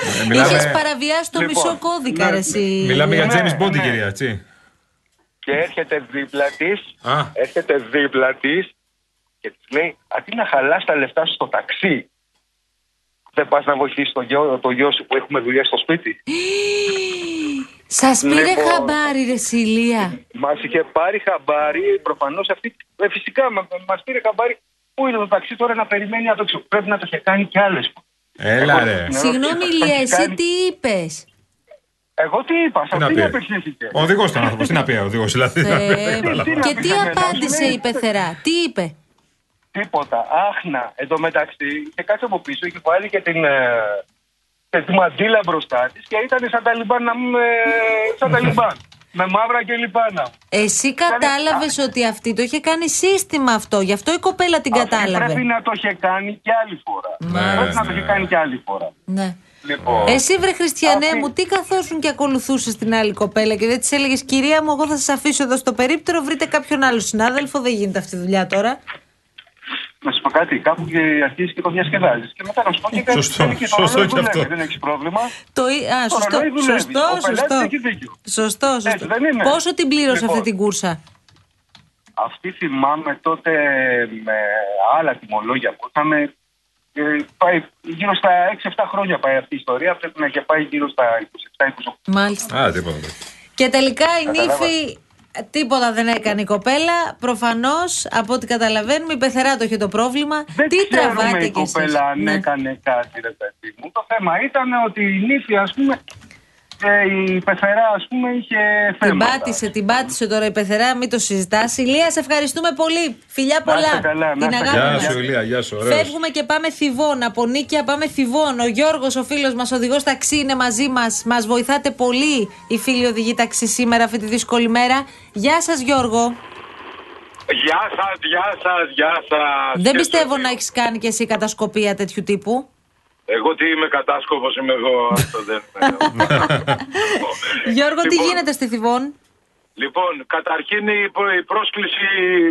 Ε, 0.06 0.22
Είχες 0.22 0.28
μιλάμε, 0.28 0.70
παραβιάσει 0.72 1.30
το 1.32 1.40
Λοιπόν, 1.40 1.54
μισό 1.64 1.76
κώδικα, 1.78 2.24
ναι, 2.24 2.30
ρε 2.30 2.36
εσύ. 2.36 2.84
μιλάμε 2.86 3.14
για 3.14 3.24
Ναι, 3.26 3.32
James 3.34 3.62
Bond, 3.62 3.70
ναι. 3.70 3.82
κυρία, 3.82 4.06
έτσι. 4.06 4.44
και 5.38 5.52
έρχεται 5.52 6.06
δίπλα 6.10 6.44
της. 6.58 6.80
Α. 7.02 7.30
Έρχεται 7.32 7.76
δίπλα 7.76 8.34
της 8.34 8.74
Και 9.40 9.50
της 9.50 9.66
λέει, 9.70 9.98
αντί 10.08 10.34
να 10.34 10.46
χαλάς 10.46 10.84
τα 10.84 10.94
λεφτά 10.96 11.26
σου 11.26 11.32
στο 11.32 11.48
ταξί, 11.48 12.10
δεν 13.32 13.48
πας 13.48 13.64
να 13.64 13.76
βοηθήσεις 13.76 14.12
το 14.12 14.20
γιο, 14.20 14.58
το 14.58 14.70
γιο 14.70 14.92
σου 14.92 15.04
που 15.06 15.16
έχουμε 15.16 15.40
δουλειά 15.40 15.64
στο 15.64 15.76
σπίτι. 15.78 16.22
Σας 17.86 18.20
πήρε 18.20 18.34
Λοιπόν. 18.34 18.64
χαμπάρι, 18.64 19.24
ρε 19.24 19.36
Σιλία. 19.36 20.20
Μας 20.34 20.62
είχε 20.62 20.84
πάρει 20.92 21.22
χαμπάρι, 21.28 22.00
προφανώς 22.02 22.48
αυτή. 22.48 22.76
Ε, 22.96 23.08
φυσικά 23.08 23.50
μα 23.86 23.96
πήρε 24.04 24.20
χαμπάρι. 24.24 24.58
Πού 24.94 25.06
είναι 25.06 25.16
το 25.16 25.28
ταξί 25.28 25.56
τώρα 25.56 25.74
να 25.74 25.86
περιμένει 25.86 26.28
απ' 26.28 26.40
έξω. 26.40 26.58
Πρέπει 26.58 26.88
να 26.88 26.98
το 26.98 27.02
είχε 27.06 27.18
κάνει 27.18 27.44
κι 27.44 27.58
άλλες. 27.58 27.92
Έλα 28.38 28.84
ρε. 28.84 29.06
Συγγνώμη, 29.10 29.64
Ηλία, 29.64 29.96
εσύ 30.00 30.34
τι 30.34 30.44
είπες; 30.68 31.26
Εγώ 32.14 32.44
τι 32.44 32.54
είπα, 32.54 32.86
σε 32.86 32.88
Τι 32.92 32.98
να 32.98 33.06
αυτήν 33.06 33.20
πει; 33.20 33.26
απευθύνθηκε. 33.26 33.90
Ο 33.94 34.02
οδηγός 34.02 34.30
ήταν 34.30 34.42
άνθρωπος. 34.42 34.66
Τι 34.66 34.72
να 34.72 34.82
πει 34.82 34.92
ο 34.92 35.04
οδηγός, 35.04 35.32
δηλαδή. 35.32 35.62
Και 36.62 36.74
τι 36.80 36.90
απάντησε 36.92 37.64
η 37.64 37.78
πεθερά, 37.78 38.40
τι 38.42 38.50
είπε; 38.50 38.94
Τίποτα. 39.70 40.26
Άχνα. 40.48 40.92
Εν 40.94 41.08
τω 41.08 41.18
μεταξύ, 41.18 41.66
είχε 41.66 42.02
κάτσει 42.04 42.24
από 42.24 42.38
πίσω, 42.38 42.66
είχε 42.66 42.78
βάλει 42.84 43.08
και 43.08 43.20
την, 43.20 43.44
ε, 44.70 44.78
και 44.78 44.84
τη 44.86 44.92
μαντήλα 44.92 45.40
μπροστά 45.46 45.90
της 45.92 46.04
και 46.08 46.16
ήταν 46.24 46.48
σαν 46.50 46.62
τα 46.62 46.74
λιμπάν 46.74 47.02
να 47.02 47.16
μην. 47.16 47.34
ε, 47.34 47.38
σαν 48.18 48.30
τα 48.30 48.40
λιμπάν. 48.40 48.76
Με 49.18 49.26
μαύρα 49.30 49.64
και 49.64 49.74
λιμπάνα. 49.74 50.28
Εσύ 50.48 50.94
κατάλαβες 50.94 51.78
ότι 51.78 52.06
αυτή 52.06 52.32
το 52.34 52.42
είχε 52.42 52.60
κάνει 52.60 52.88
σύστημα 52.88 53.52
αυτό, 53.52 53.80
γι' 53.80 53.92
αυτό 53.92 54.12
η 54.12 54.18
κοπέλα 54.18 54.60
την 54.60 54.72
Αυτή 54.74 54.88
κατάλαβε. 54.88 55.24
Πρέπει 55.24 55.46
να 55.46 55.62
το 55.62 55.70
είχε 55.74 55.92
κάνει 56.00 56.40
και 56.42 56.50
άλλη 56.64 56.80
φορά. 56.84 57.16
Ναι, 57.18 57.56
πρέπει 57.56 57.74
να 57.74 57.80
το 57.84 57.90
ναι. 57.92 57.98
είχε 57.98 58.06
κάνει 58.06 58.26
και 58.26 58.36
άλλη 58.36 58.62
φορά. 58.64 58.92
Ναι. 59.04 59.36
Λοιπόν, 59.66 60.06
Εσύ, 60.08 60.36
βρε 60.38 60.52
Χριστιανέ 60.52 61.06
Αυτή- 61.06 61.18
μου, 61.18 61.30
τι 61.32 61.46
καθόσουν 61.46 62.00
και 62.00 62.08
ακολουθούσες 62.08 62.76
την 62.76 62.94
άλλη 62.94 63.12
κοπέλα 63.12 63.54
και 63.54 63.66
δεν 63.66 63.78
της 63.80 63.92
έλεγες 63.92 64.22
Κυρία 64.24 64.62
μου, 64.62 64.70
εγώ 64.70 64.86
θα 64.86 64.96
σας 64.96 65.08
αφήσω 65.08 65.42
εδώ 65.42 65.56
στο 65.56 65.72
περίπτερο, 65.72 66.22
βρείτε 66.22 66.46
κάποιον 66.46 66.82
άλλο 66.82 67.00
συνάδελφο. 67.00 67.60
Δεν 67.60 67.72
γίνεται 67.72 67.98
αυτή 67.98 68.16
η 68.16 68.18
δουλειά 68.18 68.46
τώρα. 68.46 68.78
Να 70.08 70.12
σου 70.12 70.20
πω 70.24 70.30
κάτι, 70.38 70.54
κάπου 70.58 70.84
και 70.92 71.00
αρχίζεις 71.28 71.52
και 71.54 71.62
το 71.66 71.70
διασκεδάζεις. 71.70 72.32
Και 72.36 72.42
μετά 72.46 72.62
να 72.66 72.72
σου 72.72 72.80
πω 72.80 72.88
και 72.90 73.02
κάτι. 73.02 73.16
Σωστό, 73.22 73.44
δεν 73.44 73.52
έχει- 73.52 73.60
το 73.60 73.66
σωστό 73.82 73.98
ρολόι 73.98 74.12
και 74.12 74.18
αυτό. 74.20 74.32
δουλεύει, 74.32 74.54
Δεν 74.54 74.60
έχει 74.66 74.78
πρόβλημα. 74.86 75.20
Το... 75.58 75.62
ή- 75.76 75.86
Α, 75.96 75.98
Το 76.08 76.14
σωστό. 76.14 76.36
ρολόι 76.36 76.50
δουλεύει. 76.56 76.70
Σωστό, 76.72 77.00
Ο 77.00 77.18
πελάτης 77.26 77.38
σωστό. 77.38 77.54
έχει 77.66 77.78
δίκιο. 77.88 78.10
Σωστό, 78.38 78.66
σωστό. 78.72 78.90
Έτσι 78.94 79.06
δεν 79.14 79.22
είναι. 79.24 79.42
Πόσο 79.50 79.74
την 79.78 79.86
πλήρωσε 79.92 80.20
Λοιπόν. 80.24 80.36
αυτή 80.36 80.48
την 80.50 80.56
κούρσα; 80.60 80.90
Αυτή 82.28 82.50
θυμάμαι 82.50 83.18
τότε 83.22 83.50
με 84.26 84.36
άλλα 84.98 85.12
τιμολόγια 85.20 85.70
που 85.76 85.84
είχαμε. 85.90 86.18
ε, 86.98 87.02
πάει 87.36 87.64
γύρω 87.82 88.14
στα 88.14 88.30
6-7 88.52 88.84
χρόνια 88.92 89.18
πάει 89.18 89.36
αυτή 89.36 89.54
η 89.54 89.58
ιστορία. 89.58 89.96
Πρέπει 89.96 90.20
να 90.20 90.26
είχε 90.26 90.40
πάει 90.40 90.62
γύρω 90.62 90.88
στα 90.88 91.04
27-28. 91.56 92.12
Μάλιστα. 92.12 92.62
Α, 92.64 92.72
τίποτα. 92.72 92.96
Και 93.54 93.68
τελικά 93.68 94.06
η 94.22 94.24
Καταλάβατε. 94.24 94.64
νύφη 94.66 94.98
τίποτα 95.50 95.92
δεν 95.92 96.06
έκανε 96.08 96.40
η 96.40 96.44
κοπέλα. 96.44 97.16
Προφανώς, 97.20 98.06
από 98.10 98.32
ό,τι 98.32 98.46
καταλαβαίνουμε, 98.46 99.12
η 99.12 99.16
πεθερά 99.16 99.56
το 99.56 99.64
είχε 99.64 99.76
το 99.76 99.88
πρόβλημα. 99.88 100.44
Δεν 100.56 100.68
Τι 100.68 100.76
ξέρουμε 100.90 101.14
τραβάτε 101.14 101.44
η 101.44 101.50
κι 101.50 101.60
εσείς. 101.60 101.72
κοπέλα 101.72 102.00
αν 102.00 102.22
Ναι. 102.22 102.32
έκανε 102.32 102.80
κάτι, 102.82 103.20
ρε 103.20 103.30
παιδί 103.30 103.74
μου. 103.76 103.90
Το 103.92 104.04
θέμα 104.08 104.32
ήταν 104.44 104.68
ότι 104.86 105.02
η 105.02 105.26
νύφη, 105.26 105.56
ας 105.56 105.72
πούμε, 105.74 105.94
ε, 105.94 105.98
η 107.26 107.40
πεθερά, 107.44 107.86
ας 107.96 108.06
πούμε, 108.08 108.30
είχε 108.30 108.56
Την 108.98 109.08
θέματα. 109.08 109.30
πάτησε, 109.30 109.68
την 109.68 109.86
πάτησε 109.86 110.26
τώρα 110.26 110.44
η 110.46 110.50
πεθερά, 110.50 110.96
μην 110.96 111.10
το 111.10 111.18
συζητάς. 111.18 111.76
Ηλίας, 111.76 112.12
σε 112.12 112.20
ευχαριστούμε 112.20 112.68
πολύ. 112.76 113.16
Φιλιά 113.26 113.62
Να 113.64 113.72
είστε 113.74 113.88
πολλά. 113.88 114.00
καλά, 114.02 114.26
να 114.26 114.32
την 114.32 114.50
είστε 114.50 114.56
αγάπη 114.68 114.78
Γεια 114.78 114.90
μας. 114.92 115.02
σου, 115.12 115.18
Ηλία, 115.18 115.42
γεια 115.42 115.62
σου. 115.62 115.76
ωραίος. 115.80 115.94
Φεύγουμε 115.96 116.28
και 116.28 116.42
πάμε 116.42 116.70
θηβών. 116.70 117.22
Από 117.22 117.46
νίκια 117.46 117.84
πάμε 117.84 118.06
θηβών. 118.08 118.60
Ο 118.60 118.66
Γιώργος, 118.66 119.16
ο 119.16 119.24
φίλος 119.24 119.54
μας, 119.54 119.72
οδηγός 119.72 120.02
ταξί, 120.02 120.36
είναι 120.38 120.54
μαζί 120.54 120.88
μας. 120.88 121.22
Μας 121.26 121.46
βοηθάτε 121.46 121.90
πολύ 121.90 122.48
οι 122.68 122.78
φίλοι 122.78 123.06
οδηγοί 123.06 123.34
ταξί 123.34 123.66
σήμερα, 123.66 124.04
αυτή 124.04 124.18
τη 124.18 124.26
δύσκολη 124.26 124.68
μέρα. 124.68 125.06
Γεια 125.32 125.60
σας, 125.62 125.80
Γιώργο. 125.80 126.34
Γεια 127.64 127.80
σας, 127.96 128.18
γεια 128.22 128.54
σας, 128.62 128.90
γεια 128.94 129.12
σας. 129.28 129.82
Δεν 129.82 129.92
πιστεύω 129.96 130.36
να 130.36 130.48
έχεις 130.48 130.72
κάνει 130.72 130.98
κι 130.98 131.06
εσύ 131.06 131.26
κατασκοπία 131.26 131.94
τέτοιου 131.94 132.22
τύπου. 132.22 132.68
Εγώ 133.34 133.54
τι 133.54 133.64
είμαι 133.72 133.88
κατάσκοπος, 133.96 134.56
είμαι 134.56 134.72
εγώ. 134.80 134.94
Αυτό 135.12 135.38
δεν 135.50 135.60
Γιώργο, 137.76 138.00
τι 138.02 138.08
Λοιπόν. 138.16 138.26
γίνεται 138.26 138.52
στη 138.52 138.68
Θηβών; 138.68 139.02
Λοιπόν, 139.82 140.12
καταρχήν 140.26 140.88
η, 140.88 141.00
προ- 141.16 141.34
η 141.40 141.42
πρόσκληση, 141.52 142.06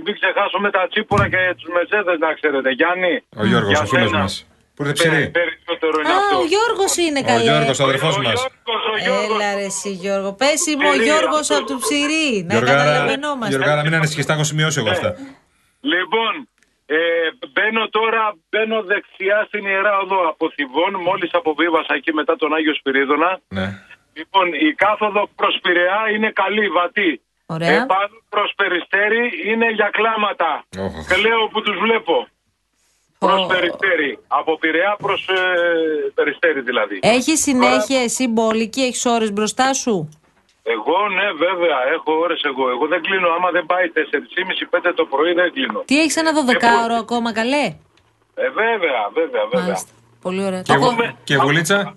μην 0.05 0.13
ξεχάσουμε 0.19 0.69
τα 0.77 0.83
τσίπουρα 0.91 1.25
και 1.33 1.41
τους 1.57 1.69
μεσέδε, 1.75 2.13
να 2.25 2.33
ξέρετε. 2.33 2.69
Γιάννη. 2.79 3.13
Ο 3.41 3.45
Γιώργος, 3.45 3.71
για 3.71 3.81
ο 3.81 3.85
φίλος 3.85 4.09
σένα. 4.09 4.21
μας. 4.21 4.33
Που 4.75 4.81
είναι 4.83 4.93
Πε- 4.93 4.99
ψηρή. 5.01 5.23
Περισσότερο 5.39 5.95
είναι 6.01 6.13
Α, 6.13 6.17
αυτό. 6.17 6.35
ο 6.41 6.45
Γιώργος 6.53 6.91
είναι 7.05 7.19
Ο 7.23 7.27
καλέ. 7.29 7.43
Γιώργος, 7.49 7.79
ο 7.79 7.83
αδερφός 7.87 8.13
Ο 8.17 8.21
μας. 8.21 8.39
Γιώργος, 8.41 8.83
ο 8.93 8.95
Γιώργος. 9.05 9.35
Έλα 9.39 9.49
ρε 9.59 9.65
εσύ 9.71 9.89
Γιώργο. 10.03 10.29
Πες 10.41 10.59
είμαι 10.69 10.87
ο 10.87 10.91
Ψηρή, 10.91 11.05
Γιώργος 11.09 11.39
αυτό. 11.49 11.55
από 11.57 11.65
του 11.71 11.77
Ψηρή. 11.83 12.27
Να 12.47 12.53
Γιωργάρα, 12.53 12.83
καταλαβαίνόμαστε. 12.83 13.51
Γιωργάρα, 13.55 13.81
μην 13.85 13.93
ανησυχείς, 13.99 14.25
τα 14.25 14.33
έχω 14.33 14.43
σημειώσει 14.51 14.77
εγώ 14.81 14.89
αυτά. 14.97 15.09
Λοιπόν, 15.93 16.31
ε, 16.85 16.97
μπαίνω 17.51 17.87
τώρα, 17.89 18.35
μπαίνω 18.49 18.81
δεξιά 18.83 19.43
στην 19.47 19.65
Ιερά 19.65 19.97
Οδό 19.97 20.27
από 20.27 20.49
Θηβών, 20.55 20.93
μόλις 21.07 21.33
αποβίβασα 21.33 21.93
εκεί 21.93 22.13
μετά 22.13 22.35
τον 22.35 22.53
Άγιο 22.53 22.73
Σπυρίδωνα. 22.73 23.39
Ναι. 23.47 23.67
Λοιπόν, 24.13 24.53
η 24.53 24.73
κάθοδο 24.73 25.29
προς 25.35 25.59
Πειραιά 25.61 26.01
είναι 26.13 26.29
καλή, 26.31 26.69
βατή. 26.69 27.21
Ωραία. 27.45 27.69
Επάνω 27.69 28.15
προς 28.29 28.53
Περιστέρι 28.55 29.31
είναι 29.45 29.71
για 29.71 29.89
κλάματα. 29.91 30.65
Όχ. 30.79 31.07
Και 31.07 31.15
λέω 31.15 31.47
που 31.47 31.61
τους 31.61 31.77
βλέπω. 31.77 32.27
Προς 33.19 33.43
Ω. 33.43 33.45
Περιστέρι. 33.45 34.19
Από 34.27 34.57
Πειραιά 34.57 34.95
προς 34.97 35.27
ε, 35.27 35.33
Περιστέρι 36.13 36.61
δηλαδή. 36.61 36.99
Έχει 37.01 37.37
συνέχεια 37.37 38.01
εσύ 38.01 38.27
μπόλικη, 38.27 38.81
έχεις 38.81 39.05
ώρες 39.05 39.31
μπροστά 39.33 39.73
σου; 39.73 40.09
Εγώ 40.73 40.97
ναι 41.17 41.27
βέβαια, 41.45 41.77
έχω 41.95 42.11
ώρες 42.25 42.41
εγώ. 42.51 42.69
Εγώ 42.69 42.85
δεν 42.87 43.01
κλείνω. 43.01 43.27
Άμα 43.37 43.49
δεν 43.51 43.65
πάει 43.65 43.85
4.30-5 43.93 44.91
το 44.95 45.05
πρωί 45.05 45.33
δεν 45.33 45.51
κλείνω. 45.53 45.79
Τι 45.85 45.99
έχεις 46.01 46.15
ένα 46.17 46.31
12ωρο 46.39 46.95
ακόμα, 47.03 47.33
καλέ; 47.33 47.65
Ε, 48.43 48.49
βέβαια, 48.61 49.01
βέβαια, 49.13 49.43
βέβαια. 49.51 49.61
Μάλιστα. 49.65 49.91
Πολύ 50.21 50.43
ωραία. 50.45 50.61
Και, 50.61 50.73
Το 50.73 50.79
βου- 50.79 50.95
κο- 50.97 51.17
και 51.23 51.37
βουλίτσα; 51.37 51.95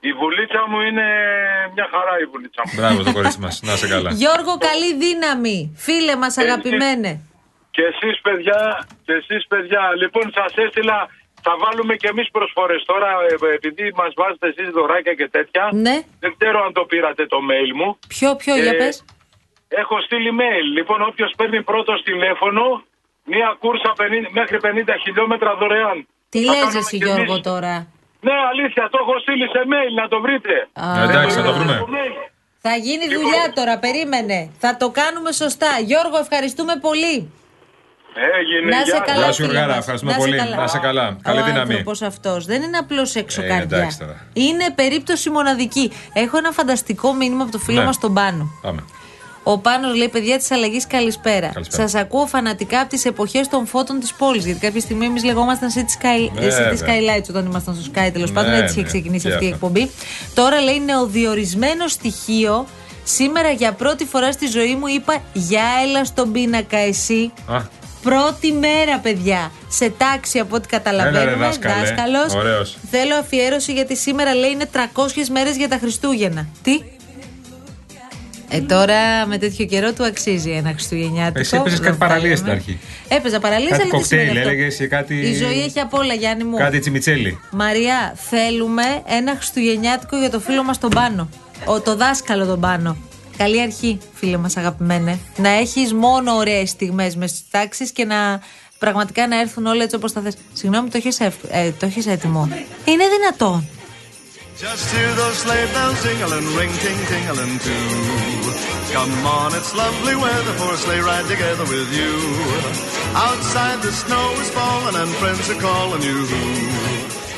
Η 0.00 0.12
βουλίτσα 0.12 0.60
μου 0.68 0.80
είναι 0.80 1.06
μια 1.74 1.86
χαρά 1.90 2.14
η 2.20 2.24
βουλίτσα 2.32 2.62
μου. 2.66 2.72
Μπράβο 2.76 3.02
το 3.02 3.12
κορίτσι 3.12 3.40
μας. 3.40 3.60
Να 3.62 3.76
σε 3.76 3.88
καλά. 3.88 4.10
Γιώργο, 4.22 4.52
καλή 4.68 4.90
δύναμη. 5.04 5.74
Φίλε 5.76 6.16
μας, 6.16 6.38
αγαπημένε. 6.38 7.10
Και 7.70 7.82
εσείς 7.82 8.20
παιδιά, 8.20 8.86
και 9.04 9.12
εσείς 9.12 9.46
παιδιά, 9.46 9.82
λοιπόν 10.02 10.24
σας 10.34 10.52
έστειλα, 10.64 11.08
θα 11.50 11.56
βάλουμε 11.64 11.94
και 12.00 12.08
εμείς 12.12 12.28
προσφορές 12.36 12.82
τώρα, 12.90 13.08
ε, 13.30 13.54
επειδή 13.58 13.84
μας 14.00 14.10
βάζετε 14.20 14.46
εσείς 14.52 14.68
δωράκια 14.76 15.14
και 15.20 15.28
τέτοια. 15.36 15.64
Ναι. 15.86 15.96
Δεν 16.22 16.30
ξέρω 16.38 16.58
αν 16.66 16.72
το 16.78 16.82
πήρατε 16.90 17.22
το 17.32 17.38
mail 17.50 17.70
μου. 17.78 17.88
Ποιο, 18.14 18.30
ποιο, 18.42 18.54
για 18.64 18.72
Ε, 18.76 18.80
πες. 18.82 18.94
Έχω 19.82 19.96
στείλει 20.06 20.30
mail. 20.42 20.64
Λοιπόν, 20.76 20.98
όποιος 21.10 21.30
παίρνει 21.38 21.60
πρώτο 21.70 21.92
τηλέφωνο, 22.08 22.62
μία 23.32 23.48
κούρσα 23.62 23.90
50 24.00 24.28
μέχρι 24.38 24.56
50 24.66 24.94
χιλιόμετρα 25.04 25.50
δωρεάν. 25.60 25.98
Τι 26.32 26.38
Θα 26.44 26.52
λες 26.52 26.60
κάνουμε 26.60 26.78
εσύ 26.78 26.96
κι 26.98 27.04
Γιώργο 27.04 27.32
εμείς. 27.32 27.48
τώρα; 27.50 27.74
Ναι, 28.26 28.34
αλήθεια, 28.52 28.82
το 28.92 28.98
έχω 29.02 29.14
στείλει 29.24 29.46
σε 29.54 29.60
mail, 29.72 29.92
να 30.00 30.08
το 30.12 30.20
βρείτε. 30.24 30.54
Α, 30.84 30.86
Ε, 31.00 31.04
εντάξει, 31.08 31.34
θα 31.38 31.42
το 31.48 31.52
βρούμε. 31.56 31.76
Το 31.86 31.88
mail. 31.96 32.14
Θα 32.66 32.74
γίνει 32.86 33.04
Λοιπόν. 33.06 33.22
δουλειά 33.22 33.44
τώρα, 33.54 33.78
περίμενε. 33.78 34.38
Θα 34.58 34.76
το 34.76 34.90
κάνουμε 34.90 35.32
σωστά. 35.32 35.70
Γιώργο, 35.88 36.16
ευχαριστούμε 36.24 36.74
πολύ. 36.86 37.14
Έγινε, 38.40 38.70
Να 38.70 38.84
σε 38.84 38.90
γεια 38.90 38.98
καλά, 39.06 39.18
Γεια 39.24 39.32
σου, 39.32 39.34
φίλε 39.34 39.46
Γιωργάρα, 39.46 39.68
μας. 39.68 39.78
ευχαριστούμε 39.78 40.12
Να 40.12 40.18
σε 40.18 40.24
πολύ. 40.26 40.36
καλά. 40.38 40.56
Να 40.56 40.66
σε 40.66 40.78
καλά. 40.78 41.16
Καλή 41.22 41.40
Ο 41.40 41.44
δύναμη. 41.44 41.60
άνθρωπος 41.60 42.02
αυτός 42.02 42.44
δεν 42.44 42.62
είναι 42.62 42.76
απλώς 42.78 43.14
έξω 43.14 43.42
Ε, 43.42 43.46
καρδιά. 43.46 43.76
εντάξει 43.78 43.98
τώρα. 43.98 44.26
Είναι 44.32 44.70
περίπτωση 44.74 45.30
μοναδική. 45.30 45.92
Έχω 46.12 46.36
ένα 46.36 46.50
φανταστικό 46.50 47.12
μήνυμα 47.14 47.42
από 47.42 47.52
το 47.52 47.58
φίλο 47.58 47.78
Ναι. 47.78 47.84
μας 47.84 47.98
τον 47.98 48.14
Πάνο. 48.14 48.50
Πάμε. 48.62 48.84
Ο 49.42 49.58
Πάνος 49.58 49.94
λέει: 49.96 50.08
Παιδιά 50.08 50.38
της 50.38 50.50
αλλαγής, 50.50 50.86
καλησπέρα. 50.86 51.50
Καλησπέρα. 51.52 51.88
Σας 51.88 52.00
ακούω 52.00 52.26
φανατικά 52.26 52.80
από 52.80 52.88
τις 52.88 53.04
εποχές 53.04 53.48
των 53.48 53.66
φώτων 53.66 54.00
της 54.00 54.12
πόλης. 54.14 54.44
Γιατί 54.44 54.60
κάποια 54.60 54.80
στιγμή 54.80 55.04
εμείς 55.06 55.24
λεγόμασταν 55.24 55.68
City, 55.74 56.04
Sky, 56.04 56.30
Βέβαια. 56.34 56.70
City 56.72 56.74
Skylights 56.74 57.28
όταν 57.28 57.44
ήμασταν 57.46 57.74
στο 57.74 57.90
Sky. 57.94 58.10
Τέλος 58.12 58.28
Ναι, 58.28 58.34
πάντων, 58.34 58.52
έτσι 58.52 58.72
είχε 58.72 58.80
ναι. 58.80 58.86
ξεκινήσει 58.86 59.26
Και 59.26 59.32
αυτή 59.32 59.44
η 59.44 59.52
αυτό. 59.52 59.66
εκπομπή. 59.66 59.90
Τώρα 60.34 60.60
λέει 60.60 60.80
νεοδιορισμένο 60.84 61.88
στοιχείο. 61.88 62.66
Σήμερα 63.04 63.50
για 63.50 63.72
πρώτη 63.72 64.04
φορά 64.04 64.32
στη 64.32 64.46
ζωή 64.46 64.74
μου 64.74 64.86
είπα 64.86 65.22
Γεια, 65.32 65.64
έλα 65.84 66.04
στον 66.04 66.32
πίνακα 66.32 66.76
εσύ. 66.78 67.32
Α, 67.46 67.60
Πρώτη 68.02 68.52
μέρα, 68.52 68.98
παιδιά. 68.98 69.52
Σε 69.68 69.90
τάξη 69.98 70.38
από 70.38 70.56
ό,τι 70.56 70.68
καταλαβαίνουμε. 70.68 71.20
Έλα, 71.20 71.30
ρε, 71.30 71.36
δάσκαλε. 71.36 71.74
Δάσκαλος. 71.80 72.34
Ωραίος. 72.34 72.76
Θέλω 72.90 73.14
αφιέρωση 73.14 73.72
γιατί 73.72 73.96
σήμερα 73.96 74.34
λέει 74.34 74.50
είναι 74.50 74.66
300 74.72 74.78
μέρες 75.32 75.56
για 75.56 75.68
τα 75.68 75.78
Χριστούγεννα. 75.80 76.46
Τι; 76.62 76.80
Ε, 78.52 78.60
τώρα 78.60 79.26
με 79.26 79.38
τέτοιο 79.38 79.64
καιρό 79.66 79.92
του 79.92 80.04
αξίζει 80.04 80.50
ένα 80.50 80.70
Χριστουγεννιάτικο. 80.70 81.38
Εσύ 81.40 81.56
έπαιζες 81.56 81.78
δεν 81.78 81.88
κάτι 81.88 81.98
θα 82.00 82.06
παραλίες 82.06 82.22
λέμε. 82.24 82.36
στην 82.36 82.50
αρχή. 82.50 82.78
Έπαιζα 83.08 83.38
παραλίες, 83.40 83.70
Κάτι 83.70 83.82
αλλά 83.82 83.90
τι 84.00 84.04
σημαίνει 84.06 84.26
κοκτέιλ 84.28 84.38
αυτό; 84.38 84.50
έλεγες 84.50 84.78
ή 84.80 84.86
κάτι- 84.88 85.14
Η 85.14 85.34
ζωή 85.34 85.62
έχει 85.62 85.80
απ' 85.80 85.94
όλα, 85.94 86.14
Γιάννη 86.14 86.44
μου. 86.44 86.56
κάτι 86.56 86.78
τσιμιτσέλι. 86.78 87.38
Μαρία, 87.50 88.14
θέλουμε 88.30 88.82
ένα 89.06 89.34
Χριστουγεννιάτικο 89.34 90.16
για 90.18 90.30
το 90.30 90.40
φίλο 90.40 90.62
μας 90.64 90.78
τον 90.78 90.90
Πάνο. 90.90 91.28
Ο, 91.64 91.80
το 91.80 91.96
δάσκαλο 91.96 92.46
τον 92.46 92.60
Πάνο. 92.60 92.96
Καλή 93.42 93.60
αρχή, 93.60 93.98
φίλε 94.14 94.36
μα 94.36 94.50
αγαπημένε. 94.56 95.18
Να 95.36 95.48
έχει 95.48 95.94
μόνο 95.94 96.32
ωραίε 96.32 96.66
στιγμέ 96.66 97.12
με 97.16 97.26
στι 97.26 97.40
τάξει 97.50 97.92
και 97.92 98.04
να 98.04 98.40
πραγματικά 98.78 99.28
να 99.28 99.40
έρθουν 99.40 99.66
όλα 99.66 99.82
έτσι 99.82 99.96
όπω 99.96 100.10
τα 100.10 100.20
θε. 100.20 100.30
Συγγνώμη, 100.52 100.88
το 100.88 100.96
έχει 100.96 101.08
ε, 101.48 101.70
το 101.70 101.86
έχεις 101.86 102.06
έτοιμο. 102.06 102.48
Είναι 102.84 103.04
δυνατόν. 103.16 103.68
Just 104.64 104.86
hear 104.94 105.10
those 105.22 105.38
sleigh 105.44 105.68
bells 105.74 105.98
jingling, 106.04 106.46
ring 106.58 106.74
ting 106.84 107.00
tingling 107.10 107.54
too. 107.66 107.86
Come 108.96 109.16
on, 109.38 109.48
it's 109.58 109.72
lovely 109.82 110.16
weather 110.24 110.54
for 110.60 110.70
a 110.76 110.78
sleigh 110.84 111.02
ride 111.10 111.26
together 111.34 111.66
with 111.74 111.90
you. 112.00 112.12
Outside 113.28 113.78
the 113.86 113.92
snow 114.02 114.26
is 114.42 114.50
falling 114.58 114.96
and 115.02 115.10
friends 115.20 115.46
are 115.52 115.60
calling 115.68 116.02
you. 116.10 116.18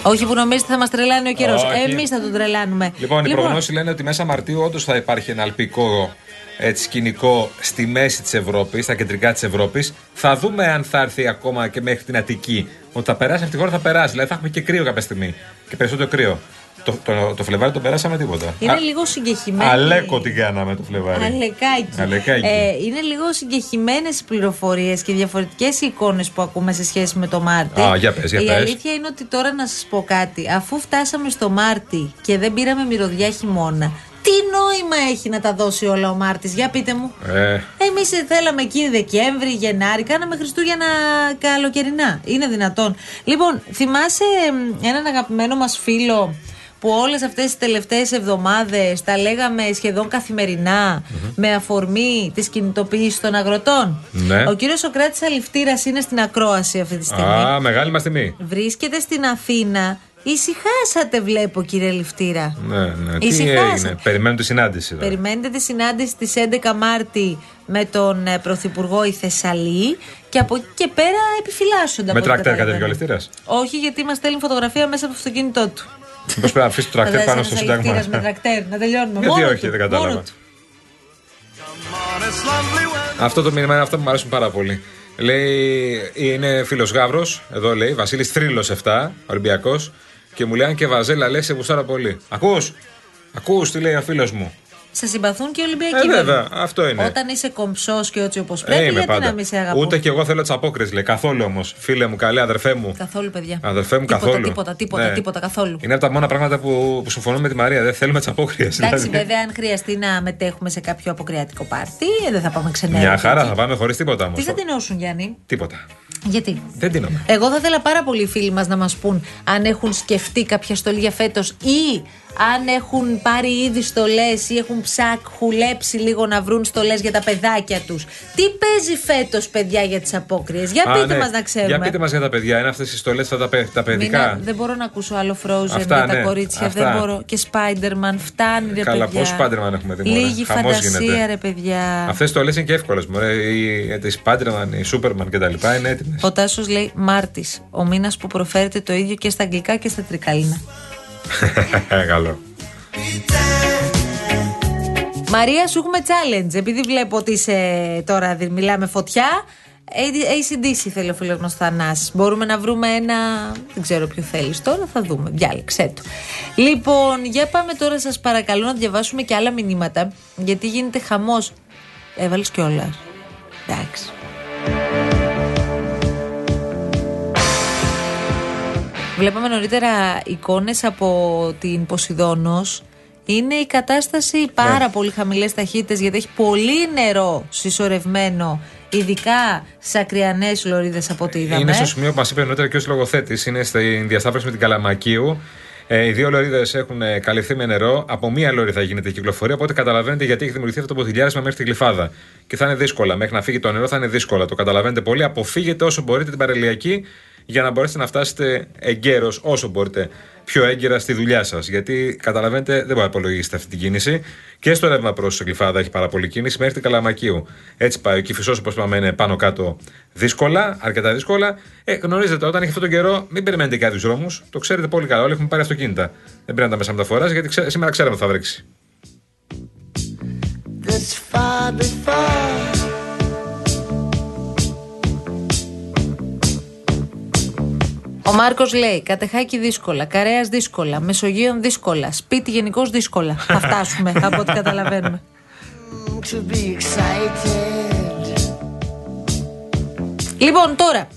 Όχι 0.02 0.26
που 0.26 0.34
νομίζετε 0.34 0.72
θα 0.72 0.78
μας 0.78 0.90
τρελάνει 0.90 1.28
ο 1.28 1.32
καιρός. 1.32 1.64
Όχι. 1.64 1.90
Εμείς 1.90 2.08
θα 2.08 2.20
τον 2.20 2.32
τρελάνουμε. 2.32 2.92
Λοιπόν, 2.98 3.24
οι 3.24 3.30
προγνώσεις 3.30 3.74
λένε 3.74 3.90
ότι 3.90 4.02
μέσα 4.02 4.24
Μαρτίου 4.24 4.60
όντως 4.60 4.84
θα 4.84 4.96
υπάρχει 4.96 5.30
ένα 5.30 5.42
αλπικό 5.42 6.14
έτσι, 6.58 6.82
σκηνικό 6.82 7.50
στη 7.60 7.86
μέση 7.86 8.22
της 8.22 8.34
Ευρώπης, 8.34 8.84
στα 8.84 8.94
κεντρικά 8.94 9.32
της 9.32 9.42
Ευρώπης. 9.42 9.94
Θα 10.14 10.36
δούμε 10.36 10.66
αν 10.66 10.84
θα 10.84 11.00
έρθει 11.00 11.28
ακόμα 11.28 11.68
και 11.68 11.80
μέχρι 11.80 12.04
την 12.04 12.16
Αττική. 12.16 12.68
Ότι 12.92 13.06
θα 13.06 13.14
περάσει 13.14 13.38
αυτή 13.44 13.56
τη 13.56 13.62
χώρα, 13.62 13.70
θα 13.70 13.78
περάσει. 13.78 14.10
Δηλαδή 14.10 14.28
θα 14.28 14.34
έχουμε 14.34 14.48
και 14.48 14.60
κρύο 14.60 14.84
κάποια 14.84 15.02
στιγμή. 15.02 15.34
Και 15.68 15.76
περισσότερο 15.76 16.08
κρύο. 16.08 16.38
Το, 16.84 16.94
το, 17.04 17.34
το 17.36 17.44
Φλεβάρι 17.44 17.72
τον 17.72 17.82
περάσαμε 17.82 18.16
τίποτα. 18.16 18.54
Είναι 18.58 18.72
Α, 18.72 18.76
λίγο 18.80 19.04
συγκεχημένη. 19.06 19.70
Αλέκο 19.70 20.20
την 20.20 20.34
κάναμε 20.34 20.76
το 20.76 20.82
Φλεβάρι. 20.82 21.24
Αλεκάκι. 21.24 22.00
Αλεκάκι. 22.00 22.46
Ε, 22.46 22.68
είναι 22.84 23.00
λίγο 23.00 23.32
συγκεχημένες 23.32 24.20
οι 24.20 24.24
πληροφορίες 24.24 25.02
και 25.02 25.12
διαφορετικές 25.12 25.80
οι 25.80 25.86
εικόνες 25.86 26.30
που 26.30 26.42
ακούμε 26.42 26.72
σε 26.72 26.84
σχέση 26.84 27.18
με 27.18 27.26
το 27.26 27.40
Μάρτι. 27.40 27.80
Α, 27.80 27.96
για 27.96 28.12
πες, 28.12 28.30
για 28.30 28.40
η 28.40 28.46
πες. 28.46 28.54
αλήθεια 28.56 28.92
είναι 28.92 29.06
ότι 29.10 29.24
τώρα 29.24 29.52
να 29.52 29.66
σας 29.66 29.86
πω 29.90 30.04
κάτι. 30.06 30.50
Αφού 30.56 30.78
φτάσαμε 30.80 31.30
στο 31.30 31.50
Μάρτι 31.50 32.12
και 32.22 32.38
δεν 32.38 32.52
πήραμε 32.54 32.84
μυρωδιά 32.84 33.30
χειμώνα, 33.30 33.92
τι 34.22 34.30
νόημα 34.30 35.10
έχει 35.10 35.28
να 35.28 35.40
τα 35.40 35.54
δώσει 35.54 35.86
όλα 35.86 36.10
ο 36.10 36.14
Μάρτης, 36.14 36.54
για 36.54 36.68
πείτε 36.70 36.94
μου. 36.94 37.12
Ε, 37.34 37.60
Εμείς 37.88 38.08
θέλαμε 38.28 38.62
εκεί 38.62 38.88
Δεκέμβρη, 38.88 39.50
Γενάρη, 39.50 40.02
κάναμε 40.02 40.36
Χριστούγεννα 40.36 40.86
καλοκαιρινά. 41.38 42.20
Είναι 42.24 42.46
δυνατόν. 42.46 42.96
Λοιπόν, 43.24 43.62
θυμάσαι 43.72 44.24
μ, 44.52 44.84
έναν 44.86 45.06
αγαπημένο 45.06 45.56
μας 45.56 45.78
φίλο 45.82 46.34
που 46.82 46.88
όλες 46.88 47.22
αυτές 47.22 47.44
τις 47.44 47.58
τελευταίες 47.58 48.12
εβδομάδες 48.12 49.02
τα 49.04 49.18
λέγαμε 49.18 49.62
σχεδόν 49.74 50.08
καθημερινά 50.08 51.02
με 51.34 51.54
αφορμή 51.54 52.32
της 52.34 52.48
κινητοποίησης 52.48 53.20
των 53.20 53.34
αγροτών. 53.34 53.98
Ναι. 54.10 54.44
Ο 54.48 54.54
κύριος 54.54 54.78
Σοκράτης 54.80 55.22
Αληφτήρας 55.22 55.84
είναι 55.84 56.00
στην 56.00 56.20
ακρόαση 56.20 56.80
αυτή 56.80 56.96
τη 56.96 57.04
στιγμή. 57.04 57.22
α, 57.32 57.60
μεγάλη 57.60 57.90
μας 57.90 58.02
τιμή. 58.02 58.34
Βρίσκεται 58.38 59.00
στην 59.00 59.24
Αθήνα. 59.24 59.98
Ησυχάσατε 60.22 61.20
βλέπω 61.20 61.62
κύριε 61.62 61.90
Ληφτήρα. 61.90 62.56
Ναι, 62.68 62.78
ναι. 62.78 63.18
Τι 63.18 63.26
Ησυχάσατε. 63.26 63.70
έγινε; 63.72 63.96
Περιμένουν 64.02 64.36
τη 64.36 64.42
συνάντηση. 64.44 64.94
τώρα. 64.94 65.02
Περιμένετε 65.06 65.48
τη 65.48 65.60
συνάντηση 65.60 66.08
στις 66.10 66.32
11 66.36 66.72
Μάρτη 66.76 67.38
με 67.66 67.84
τον 67.84 68.26
ε, 68.26 68.38
Πρωθυπουργό 68.38 69.04
η 69.04 69.12
Θεσσαλή 69.12 69.98
και 70.28 70.38
από 70.38 70.54
εκεί 70.56 70.64
και 70.74 70.88
πέρα 70.94 71.18
επιφυλάσσονται. 71.38 72.12
Με 72.12 72.18
από 72.18 72.18
ό,τι 72.18 72.28
τρακτέρ 72.28 72.52
καταλαβαίνω. 72.56 72.78
κατέβηκε 72.86 73.04
ο 73.04 73.16
Αληφτήρας; 73.16 73.30
Όχι, 73.62 73.78
γιατί 73.78 74.04
μας 74.04 74.16
στέλνει 74.16 74.38
φωτογραφία 74.40 74.86
μέσα 74.86 75.04
από 75.04 75.14
το 75.14 75.20
αυτοκίνητό 75.24 75.68
του. 75.68 75.84
Μήπω 76.28 76.40
πρέπει 76.40 76.58
να 76.58 76.64
αφήσεις 76.64 76.90
το 76.90 76.98
τρακτέρ 76.98 77.20
Φαντάζεσαι 77.20 77.34
πάνω 77.34 77.42
στο 77.42 77.54
ένας 77.54 77.74
σύνταγμα. 77.76 77.90
αληφτήρας 77.92 78.22
με 78.22 78.30
τρακτέρ, 78.30 78.66
να 78.70 78.78
τελειώνουμε. 78.78 79.18
Γιατί 79.20 79.34
Μόνο 79.40 79.46
όχι, 79.52 79.60
του, 79.64 79.70
δεν 79.70 79.78
κατάλαβα. 79.80 80.08
μόνο 80.08 80.20
του. 80.20 80.32
Come 81.58 81.94
on, 81.94 82.22
it's 82.22 82.46
lovely 82.48 82.94
weather. 82.94 83.24
Αυτό 83.24 83.42
το 83.42 83.52
μήνυμα 83.52 83.74
είναι 83.74 83.82
αυτό 83.82 83.96
που 83.96 84.02
μου 84.02 84.08
αρέσουν 84.08 84.28
πάρα 84.28 84.50
πολύ. 84.50 84.82
Λέει, 85.16 86.10
είναι 86.14 86.64
φίλος 86.64 86.92
Γαύρος, 86.92 87.42
εδώ 87.54 87.74
λέει, 87.74 87.94
Βασίλης 87.94 88.32
Τρίλο 88.32 88.62
7, 88.84 89.10
Ολυμπιακός, 89.26 89.92
και 90.34 90.44
μου 90.44 90.54
λέει 90.54 90.66
αν 90.66 90.74
και 90.74 90.86
βαζέλα 90.86 91.28
λέει 91.28 91.42
σε 91.42 91.52
γουστάρα 91.52 91.84
πολύ. 91.84 92.16
Ακούς, 92.28 92.72
ακούς 93.32 93.70
τι 93.70 93.78
λέει 93.80 93.94
ο 93.94 94.02
φίλος 94.02 94.30
μου. 94.32 94.54
Σε 94.94 95.06
συμπαθούν 95.06 95.52
και 95.52 95.60
οι 95.60 95.64
Ολυμπιακοί. 95.64 95.96
Ε, 95.96 96.00
βέβαια, 96.10 96.22
βέβαια. 96.24 96.48
αυτό 96.52 96.88
είναι. 96.88 97.04
Όταν 97.04 97.28
είσαι 97.28 97.48
κομψός 97.48 98.10
και 98.10 98.20
έτσι 98.20 98.38
όπως 98.38 98.62
Ε, 98.62 98.64
πρέπει, 98.64 98.82
είμαι 98.82 98.90
γιατί 98.90 99.06
πάντα. 99.06 99.26
να 99.26 99.32
μην 99.32 99.44
σε 99.44 99.56
αγαπούν; 99.56 99.82
Ούτε 99.82 99.98
και 99.98 100.08
εγώ 100.08 100.24
θέλω 100.24 100.40
τις 100.40 100.50
απόκριση, 100.50 100.94
λέει. 100.94 101.02
Καθόλου 101.02 101.44
όμως. 101.44 101.74
Φίλε 101.78 102.06
μου, 102.06 102.16
καλή, 102.16 102.40
αδερφέ 102.40 102.74
μου. 102.74 102.94
Καθόλου, 102.98 103.30
παιδιά. 103.30 103.58
Αδερφέ 103.62 103.98
μου, 103.98 104.04
τίποτα, 104.06 104.24
καθόλου. 104.26 104.44
Τίποτα, 104.48 104.74
τίποτα, 104.74 105.02
Ναι. 105.08 105.12
τίποτα, 105.14 105.40
καθόλου. 105.40 105.78
Είναι 105.80 105.92
από 105.94 106.02
τα 106.02 106.10
μόνα 106.10 106.26
πράγματα 106.26 106.58
που, 106.58 107.00
που 107.04 107.10
συμφωνούμε 107.10 107.42
με 107.42 107.48
τη 107.48 107.54
Μαρία. 107.54 107.82
Δεν 107.82 107.94
θέλουμε 107.94 108.18
τις 108.18 108.28
απόκριες. 108.28 108.78
Εντάξει, 108.80 109.08
βέβαια, 109.08 109.38
αν 109.40 109.52
χρειαστεί 109.54 109.96
να 109.96 110.20
μετέχουμε 110.22 110.70
σε 110.70 110.80
κάποιο 110.80 111.12
αποκριατικό 111.12 111.64
πάρτι, 111.64 112.06
ε, 112.28 112.30
δεν 112.30 112.40
θα 112.40 112.50
πάμε 112.50 112.70
ξενέρα. 112.70 112.98
Μια 113.08 113.18
χαρά 113.18 113.44
θα 113.44 113.52
πάμε 113.54 113.74
χωρίς 113.74 113.96
τίποτα 113.96 114.24
όμως. 114.26 114.38
Τι 114.38 114.44
θα 114.44 114.52
τεινώσουν, 114.54 114.98
Γιάννη; 114.98 115.36
Τίποτα. 115.46 115.86
Γιατί; 116.24 116.62
Δεν 116.78 116.92
τίνομαι. 116.92 117.22
Εγώ 117.26 117.50
θα 117.50 117.56
ήθελα 117.56 117.80
πάρα 117.80 118.02
πολύ 118.02 118.22
οι 118.22 118.26
φίλοι 118.26 118.50
μας 118.50 118.66
να 118.66 118.76
μας 118.76 118.94
πούν 118.96 119.24
αν 119.44 119.64
έχουν 119.64 119.92
σκεφτεί 119.92 120.44
κάποια 120.44 120.74
στολή 120.76 120.98
για 120.98 121.10
φέτος 121.10 121.48
ή 121.50 122.02
αν 122.56 122.66
έχουν 122.68 123.22
πάρει 123.22 123.62
ήδη 123.64 123.82
στολές 123.82 124.48
ή 124.50 124.56
έχουν 124.56 124.80
ψαχουλέψει 124.80 125.96
λίγο 125.96 126.26
να 126.26 126.42
βρουν 126.42 126.64
στολές 126.64 127.00
για 127.00 127.12
τα 127.12 127.20
παιδάκια 127.24 127.80
τους. 127.86 128.04
Τι 128.34 128.42
παίζει 128.42 128.96
φέτος, 129.04 129.48
παιδιά, 129.48 129.82
για 129.82 130.00
τις 130.00 130.14
απόκριες; 130.14 130.72
Για 130.72 130.82
Α, 130.86 130.92
πείτε 130.92 131.06
ναι. 131.06 131.18
μας 131.18 131.30
να 131.30 131.42
ξέρουμε. 131.42 131.74
Για 131.74 131.84
πείτε 131.84 131.98
μας 131.98 132.10
για 132.10 132.20
τα 132.20 132.28
παιδιά. 132.28 132.58
Είναι 132.58 132.68
αυτές 132.68 132.92
οι 132.92 132.96
στολές 132.96 133.28
τα, 133.28 133.36
παι- 133.48 133.50
τα 133.50 133.58
Μην- 133.74 133.84
παιδικά; 133.84 134.38
δεν 134.42 134.54
μπορώ 134.54 134.74
να 134.74 134.84
ακούσω 134.84 135.14
άλλο 135.14 135.36
Frozen 135.46 135.64
Αυτά, 135.76 135.76
για 135.96 136.06
τα 136.06 136.06
ναι. 136.06 136.22
κορίτσια. 136.22 136.66
Αυτά. 136.66 136.84
Δεν 136.90 136.98
μπορώ. 136.98 137.22
Και 137.26 137.38
Spider-Man. 137.52 138.14
Φτάνει, 138.18 138.72
ρε 138.74 138.82
Καλά, 138.82 139.04
παιδιά. 139.04 139.20
πόσο 139.20 139.36
Spider-Man 139.38 139.72
έχουμε 139.72 139.94
δει, 139.94 140.08
μωρέ. 140.08 140.20
Λίγη 140.20 140.44
Χαμός 140.44 140.62
φαντασία, 140.76 141.00
γίνεται. 141.00 141.26
ρε 141.26 141.36
παιδιά. 141.36 142.06
Αυτές 142.08 142.26
οι 142.26 142.30
στολές 142.30 142.56
είναι 142.56 142.64
και 142.64 142.72
εύκολες. 142.72 143.04
Οι 143.52 143.98
τη 143.98 144.16
Spider-Man, 144.24 144.66
η 144.80 144.84
Superman 144.92 145.26
κτλ. 145.30 145.54
είναι 145.78 145.88
έτοιμες. 145.88 146.11
Ο 146.20 146.32
Τάσος 146.32 146.68
λέει 146.68 146.92
Μάρτης. 146.94 147.60
Ο 147.70 147.84
μήνας 147.84 148.16
που 148.16 148.26
προφέρεται 148.26 148.80
το 148.80 148.92
ίδιο 148.92 149.14
και 149.14 149.30
στα 149.30 149.42
αγγλικά 149.42 149.76
και 149.76 149.88
στα 149.88 150.02
τρικαλίνα. 150.02 150.60
Καλό. 152.08 152.38
Μαρία, 155.30 155.66
σου 155.66 155.78
έχουμε 155.78 155.98
challenge. 156.06 156.54
Επειδή 156.54 156.80
βλέπω 156.80 157.16
ότι 157.16 157.32
είσαι 157.32 157.56
τώρα 158.06 158.34
δι- 158.34 158.50
μιλάμε 158.50 158.86
φωτιά. 158.86 159.26
ACDC 159.94 160.90
θέλει 160.92 161.10
ο 161.10 161.14
φίλο 161.14 161.38
μα 161.40 161.48
Θανάσης. 161.50 162.10
Μπορούμε 162.14 162.44
να 162.44 162.58
βρούμε 162.58 162.88
ένα. 162.88 163.14
Δεν 163.74 163.82
ξέρω 163.82 164.06
ποιο 164.06 164.22
θέλεις 164.22 164.62
τώρα, 164.62 164.86
θα 164.92 165.02
δούμε. 165.02 165.30
Διάλεξε 165.32 165.92
το. 165.96 166.02
Λοιπόν, 166.54 167.24
για 167.24 167.46
πάμε 167.46 167.72
τώρα, 167.72 168.00
σας 168.00 168.20
παρακαλώ 168.20 168.64
να 168.66 168.74
διαβάσουμε 168.74 169.22
και 169.22 169.34
άλλα 169.34 169.50
μηνύματα. 169.50 170.12
Γιατί 170.36 170.68
γίνεται 170.68 170.98
χαμός. 170.98 171.52
Έβαλες 172.16 172.50
κιόλας. 172.50 172.98
Εντάξει. 173.68 174.04
Βλέπαμε 179.16 179.48
νωρίτερα 179.48 180.20
εικόνες 180.24 180.84
από 180.84 181.54
την 181.58 181.86
Ποσειδόνος. 181.86 182.82
Είναι 183.24 183.54
η 183.54 183.66
κατάσταση 183.66 184.50
πάρα 184.54 184.88
πολύ 184.90 185.10
χαμηλές 185.10 185.54
ταχύτητες 185.54 186.00
γιατί 186.00 186.16
έχει 186.16 186.28
πολύ 186.36 186.92
νερό 186.94 187.46
συσσωρευμένο, 187.48 188.60
ειδικά 188.90 189.66
στι 189.78 189.98
ακριανές 189.98 190.64
λωρίδες 190.64 191.10
από 191.10 191.24
ό,τι 191.24 191.40
είδαμε. 191.40 191.60
Είναι 191.60 191.72
στο 191.72 191.84
σημείο 191.84 192.10
που 192.10 192.16
μας 192.16 192.30
είπε 192.30 192.42
νωρίτερα 192.42 192.68
και 192.68 192.76
ο 192.76 192.80
λογοθέτη. 192.86 193.48
Είναι 193.48 193.62
στη 193.62 194.04
διασταύρωση 194.08 194.44
με 194.44 194.50
την 194.50 194.60
Καλαμακίου. 194.60 195.40
Ε, 195.86 196.06
οι 196.06 196.12
δύο 196.12 196.30
λωρίδες 196.30 196.74
έχουν 196.74 197.02
ε, 197.02 197.18
καλυφθεί 197.18 197.54
με 197.56 197.66
νερό. 197.66 198.04
Από 198.08 198.30
μία 198.30 198.52
λωρίδα 198.52 198.82
γίνεται 198.82 199.08
η 199.08 199.12
κυκλοφορία. 199.12 199.54
Οπότε 199.54 199.72
καταλαβαίνετε 199.72 200.24
γιατί 200.24 200.42
έχει 200.42 200.52
δημιουργηθεί 200.52 200.80
αυτό 200.80 200.94
το 200.94 201.00
ποτηλιάρισμα 201.00 201.40
μέχρι 201.40 201.56
τη 201.56 201.64
γλυφάδα. 201.64 202.10
Και 202.46 202.56
θα 202.56 202.64
είναι 202.64 202.74
δύσκολα. 202.74 203.16
Μέχρι 203.16 203.34
να 203.34 203.42
φύγει 203.42 203.58
το 203.58 203.72
νερό 203.72 203.88
θα 203.88 203.96
είναι 203.96 204.06
δύσκολα. 204.06 204.46
Το 204.46 204.54
καταλαβαίνετε 204.54 205.00
πολύ. 205.00 205.24
Αποφύγετε 205.24 205.84
όσο 205.84 206.02
μπορείτε 206.02 206.30
την 206.30 206.38
παραλιακή 206.38 207.04
για 207.46 207.62
να 207.62 207.70
μπορέσετε 207.70 207.98
να 207.98 208.06
φτάσετε 208.06 208.66
εγκαίρως 208.78 209.40
όσο 209.42 209.68
μπορείτε 209.68 210.08
πιο 210.44 210.64
έγκαιρα 210.64 210.98
στη 210.98 211.12
δουλειά 211.12 211.42
σας. 211.42 211.68
Γιατί 211.68 212.18
καταλαβαίνετε, 212.22 212.74
δεν 212.76 212.86
μπορεί 212.86 212.98
να 212.98 213.04
υπολογίσετε 213.04 213.56
αυτή 213.56 213.68
την 213.68 213.78
κίνηση. 213.78 214.22
Και 214.58 214.74
στο 214.74 214.88
ρεύμα 214.88 215.12
προς 215.12 215.40
Γλυφάδα 215.40 215.78
έχει 215.80 215.90
πάρα 215.90 216.08
πολύ 216.08 216.28
κίνηση 216.28 216.56
μέχρι 216.58 216.74
την 216.74 216.82
Καλαμακίου. 216.82 217.46
Έτσι 217.76 218.00
πάει. 218.00 218.18
Ο 218.18 218.20
Κυφισό, 218.22 218.52
όπως 218.58 218.74
είπαμε, 218.74 218.96
είναι 218.96 219.12
πάνω 219.12 219.36
κάτω 219.36 219.76
δύσκολα, 220.12 220.76
αρκετά 220.80 221.14
δύσκολα. 221.14 221.58
Ε, 221.84 221.94
γνωρίζετε, 221.94 222.46
όταν 222.46 222.62
έχει 222.62 222.70
αυτόν 222.70 222.82
τον 222.82 222.92
καιρό, 222.92 223.26
μην 223.28 223.42
περιμένετε 223.44 223.76
και 223.76 223.86
άδειου 223.86 224.00
δρόμου. 224.00 224.26
Το 224.50 224.58
ξέρετε 224.58 224.88
πολύ 224.88 225.06
καλά. 225.06 225.22
Όλοι 225.22 225.32
έχουμε 225.32 225.48
πάρει 225.48 225.62
αυτοκίνητα. 225.62 226.12
Δεν 226.26 226.54
πρέπει 226.54 226.60
να 226.60 226.68
τα 226.68 226.76
μέσα 226.76 226.92
μεταφορά, 226.92 227.26
γιατί 227.26 227.48
ξέ- 227.48 227.70
σήμερα 227.70 227.90
ξέραμε 227.90 228.14
ότι 228.14 228.24
θα 228.24 228.28
βρέξει. 228.30 228.64
That's 230.86 231.14
far 231.32 231.72
before. 231.78 232.71
Ο 238.26 238.32
Μάρκος 238.32 238.74
λέει: 238.74 239.02
Κατεχάκι 239.02 239.58
δύσκολα, 239.58 240.04
Καρέας 240.04 240.48
δύσκολα, 240.48 241.00
Μεσογείων 241.00 241.62
δύσκολα, 241.62 242.12
σπίτι 242.12 242.50
γενικώς 242.50 242.90
δύσκολα. 242.90 243.34
Θα 243.34 243.58
φτάσουμε 243.66 244.12
από 244.22 244.40
ό,τι 244.40 244.52
καταλαβαίνουμε. 244.52 245.22
To 246.30 246.52
be 246.52 246.76
excited. 246.76 247.82
Λοιπόν, 250.38 250.76
τώρα. 250.76 251.08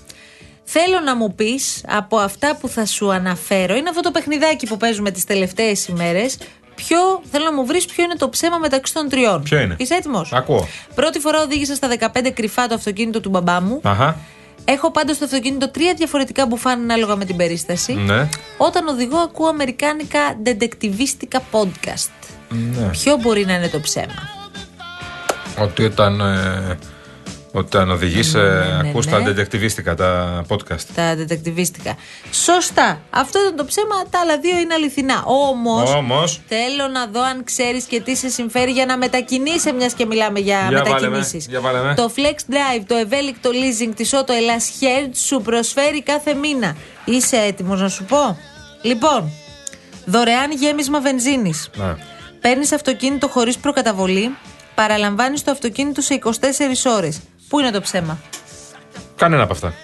Θέλω 0.64 1.00
να 1.00 1.16
μου 1.16 1.34
πεις 1.34 1.84
από 1.88 2.16
αυτά 2.16 2.56
που 2.60 2.68
θα 2.68 2.86
σου 2.86 3.12
αναφέρω, 3.12 3.74
είναι 3.74 3.88
αυτό 3.88 4.00
το 4.00 4.10
παιχνιδάκι 4.10 4.66
που 4.66 4.76
παίζουμε 4.76 5.10
τις 5.10 5.24
τελευταίες 5.24 5.86
ημέρες. 5.86 6.38
Ποιο, 6.74 6.98
θέλω 7.30 7.44
να 7.44 7.52
μου 7.52 7.66
βρεις 7.66 7.84
ποιο 7.84 8.04
είναι 8.04 8.14
το 8.14 8.28
ψέμα 8.28 8.58
μεταξύ 8.58 8.94
των 8.94 9.08
τριών. 9.08 9.42
Ποιο 9.42 9.58
είναι; 9.60 9.74
Είσαι 9.78 9.94
έτοιμος; 9.94 10.32
Ακούω. 10.32 10.68
Πρώτη 10.94 11.18
φορά 11.18 11.42
οδήγησα 11.42 11.74
στα 11.74 11.88
15 12.14 12.30
κρυφά 12.34 12.66
το 12.66 12.74
αυτοκίνητο 12.74 13.20
του 13.20 13.28
μπαμπά 13.28 13.60
μου. 13.60 13.80
Αχα. 13.82 14.16
Έχω 14.68 14.90
πάντα 14.90 15.14
στο 15.14 15.24
αυτοκίνητο 15.24 15.68
τρία 15.70 15.94
διαφορετικά 15.94 16.46
μπουφάν 16.46 16.80
ανάλογα 16.80 17.16
με 17.16 17.24
την 17.24 17.36
περίσταση. 17.36 17.92
Ναι. 17.94 18.28
Όταν 18.56 18.88
οδηγώ, 18.88 19.18
ακούω 19.18 19.48
αμερικάνικα 19.48 20.18
ντεντεκτιβίστικα 20.42 21.42
podcast. 21.50 22.10
ναι. 22.48 22.88
Ποιο 22.88 23.16
μπορεί 23.16 23.44
να 23.44 23.54
είναι 23.54 23.68
το 23.68 23.80
ψέμα; 23.80 24.28
Ότι 25.58 25.84
όταν. 25.84 26.20
Ε, 26.20 26.78
Όταν 27.56 27.90
οδηγεί, 27.90 28.30
Ναι, 28.32 28.42
ναι, 28.42 28.88
ακούς 28.88 29.06
ναι. 29.06 29.12
τα 29.12 29.22
ντετεκτιβίστικα, 29.22 29.94
τα 29.94 30.42
podcast. 30.48 30.80
Τα 30.94 31.16
δετεκτιβίστικα. 31.16 31.96
Σωστά. 32.32 33.00
Αυτό 33.10 33.38
ήταν 33.40 33.56
το 33.56 33.64
ψέμα. 33.64 33.94
Τα 34.10 34.20
άλλα 34.20 34.38
δύο 34.38 34.58
είναι 34.58 34.74
αληθινά. 34.74 35.22
Όμως. 35.24 35.94
Όμως. 35.94 36.40
Θέλω 36.48 36.88
να 36.92 37.06
δω 37.06 37.22
αν 37.22 37.44
ξέρεις 37.44 37.84
και 37.84 38.00
τι 38.00 38.16
σε 38.16 38.28
συμφέρει 38.28 38.70
για 38.70 38.86
να 38.86 38.96
μετακινήσει, 38.96 39.72
μιας 39.72 39.92
και 39.92 40.06
μιλάμε 40.06 40.38
για, 40.38 40.66
Για 40.68 40.82
βάλε 40.82 41.00
με, 41.00 41.08
μετακινήσεις. 41.08 41.46
για 41.46 41.60
βάλε 41.60 41.80
με. 41.82 41.94
Το 41.94 42.10
Flex 42.16 42.52
Drive, 42.52 42.82
το 42.86 42.94
ευέλικτο 42.94 43.50
leasing 43.52 43.92
της 43.96 44.10
Auto 44.14 44.30
Hellas 44.30 44.82
Heard 44.84 45.10
σου 45.12 45.40
προσφέρει 45.42 46.02
κάθε 46.02 46.34
μήνα. 46.34 46.76
Είσαι 47.04 47.36
έτοιμος 47.36 47.80
να 47.80 47.88
σου 47.88 48.04
πω; 48.04 48.38
Λοιπόν, 48.82 49.30
δωρεάν 50.04 50.50
γέμισμα 50.52 51.00
βενζίνης. 51.00 51.70
Ναι. 51.76 51.94
Παίρνεις 52.40 52.72
αυτοκίνητο 52.72 53.28
χωρίς 53.28 53.56
προκαταβολή. 53.58 54.36
Παραλαμβάνεις 54.74 55.44
το 55.44 55.50
αυτοκίνητο 55.50 56.00
σε 56.00 56.14
24 56.14 56.86
ώρες. 56.96 57.20
Πού 57.48 57.58
είναι 57.58 57.70
το 57.70 57.80
ψέμα; 57.80 58.18
Κανένα 59.16 59.42
από 59.42 59.52
αυτά. 59.52 59.74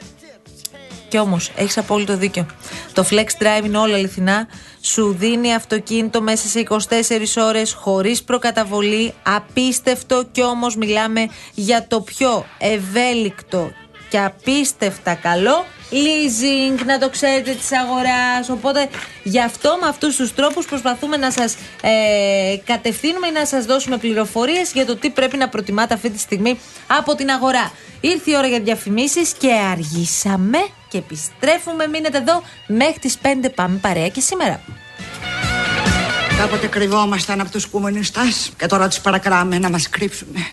Κι 1.09 1.19
όμως, 1.19 1.53
έχεις 1.57 1.79
απόλυτο 1.79 2.17
δίκιο. 2.17 2.47
Το 2.93 3.07
Flex 3.11 3.43
Drive 3.43 3.65
είναι 3.65 3.79
όλα 3.79 3.95
αληθινά. 3.95 4.49
Σου 4.81 5.17
δίνει 5.19 5.55
αυτοκίνητο 5.55 6.23
μέσα 6.23 6.49
σε 6.49 6.59
24 6.59 7.37
ώρες, 7.37 7.73
χωρίς 7.73 8.23
προκαταβολή. 8.23 9.15
Απίστευτο, 9.23 10.25
κι 10.33 10.43
όμως 10.43 10.77
μιλάμε 10.77 11.29
για 11.55 11.87
το 11.87 12.01
πιο 12.01 12.47
ευέλικτο 12.59 13.71
και 14.13 14.19
απίστευτα 14.19 15.15
καλό 15.15 15.65
leasing, 15.91 16.85
να 16.85 16.99
το 16.99 17.11
ξέρετε, 17.11 17.53
της 17.53 17.73
αγοράς. 17.73 18.49
Οπότε 18.51 18.89
γι' 19.23 19.41
αυτό 19.41 19.79
με 19.81 19.89
αυτούς 19.89 20.17
τους 20.17 20.35
τρόπους 20.35 20.67
προσπαθούμε 20.67 21.17
να 21.17 21.31
σας 21.31 21.57
ε, 21.83 22.57
κατευθύνουμε 22.65 23.27
ή 23.27 23.33
να 23.33 23.47
σας 23.47 23.65
δώσουμε 23.65 23.97
πληροφορίες 23.97 24.73
για 24.73 24.87
το 24.87 24.97
τι 24.97 25.11
πρέπει 25.11 25.37
να 25.37 25.49
προτιμάτε 25.49 25.95
αυτή 25.95 26.11
τη 26.11 26.19
στιγμή 26.19 26.59
από 26.87 27.15
την 27.15 27.31
αγορά. 27.31 27.73
Ήρθε 28.01 28.31
η 28.31 28.37
ώρα 28.37 28.47
για 28.47 28.61
διαφημίσεις 28.61 29.33
και 29.33 29.53
αργήσαμε 29.53 30.59
και 30.89 30.99
επιστρέφουμε. 30.99 31.87
Μείνετε 31.87 32.19
εδώ 32.19 32.43
μέχρι 32.67 32.99
τις 33.01 33.19
5 33.23 33.27
πάμε 33.55 33.77
παρέα 33.77 34.09
και 34.09 34.21
σήμερα. 34.21 34.61
Κάποτε 36.39 36.67
κρυβόμασταν 36.67 37.41
από 37.41 37.51
τους 37.51 37.67
κομμουνιστάς 37.67 38.53
και 38.59 38.67
τώρα 38.67 38.89
τους 38.89 39.01
παρακράμε 39.01 39.59
να 39.59 39.71
μας 39.71 39.89
κρύψουμε. 39.89 40.49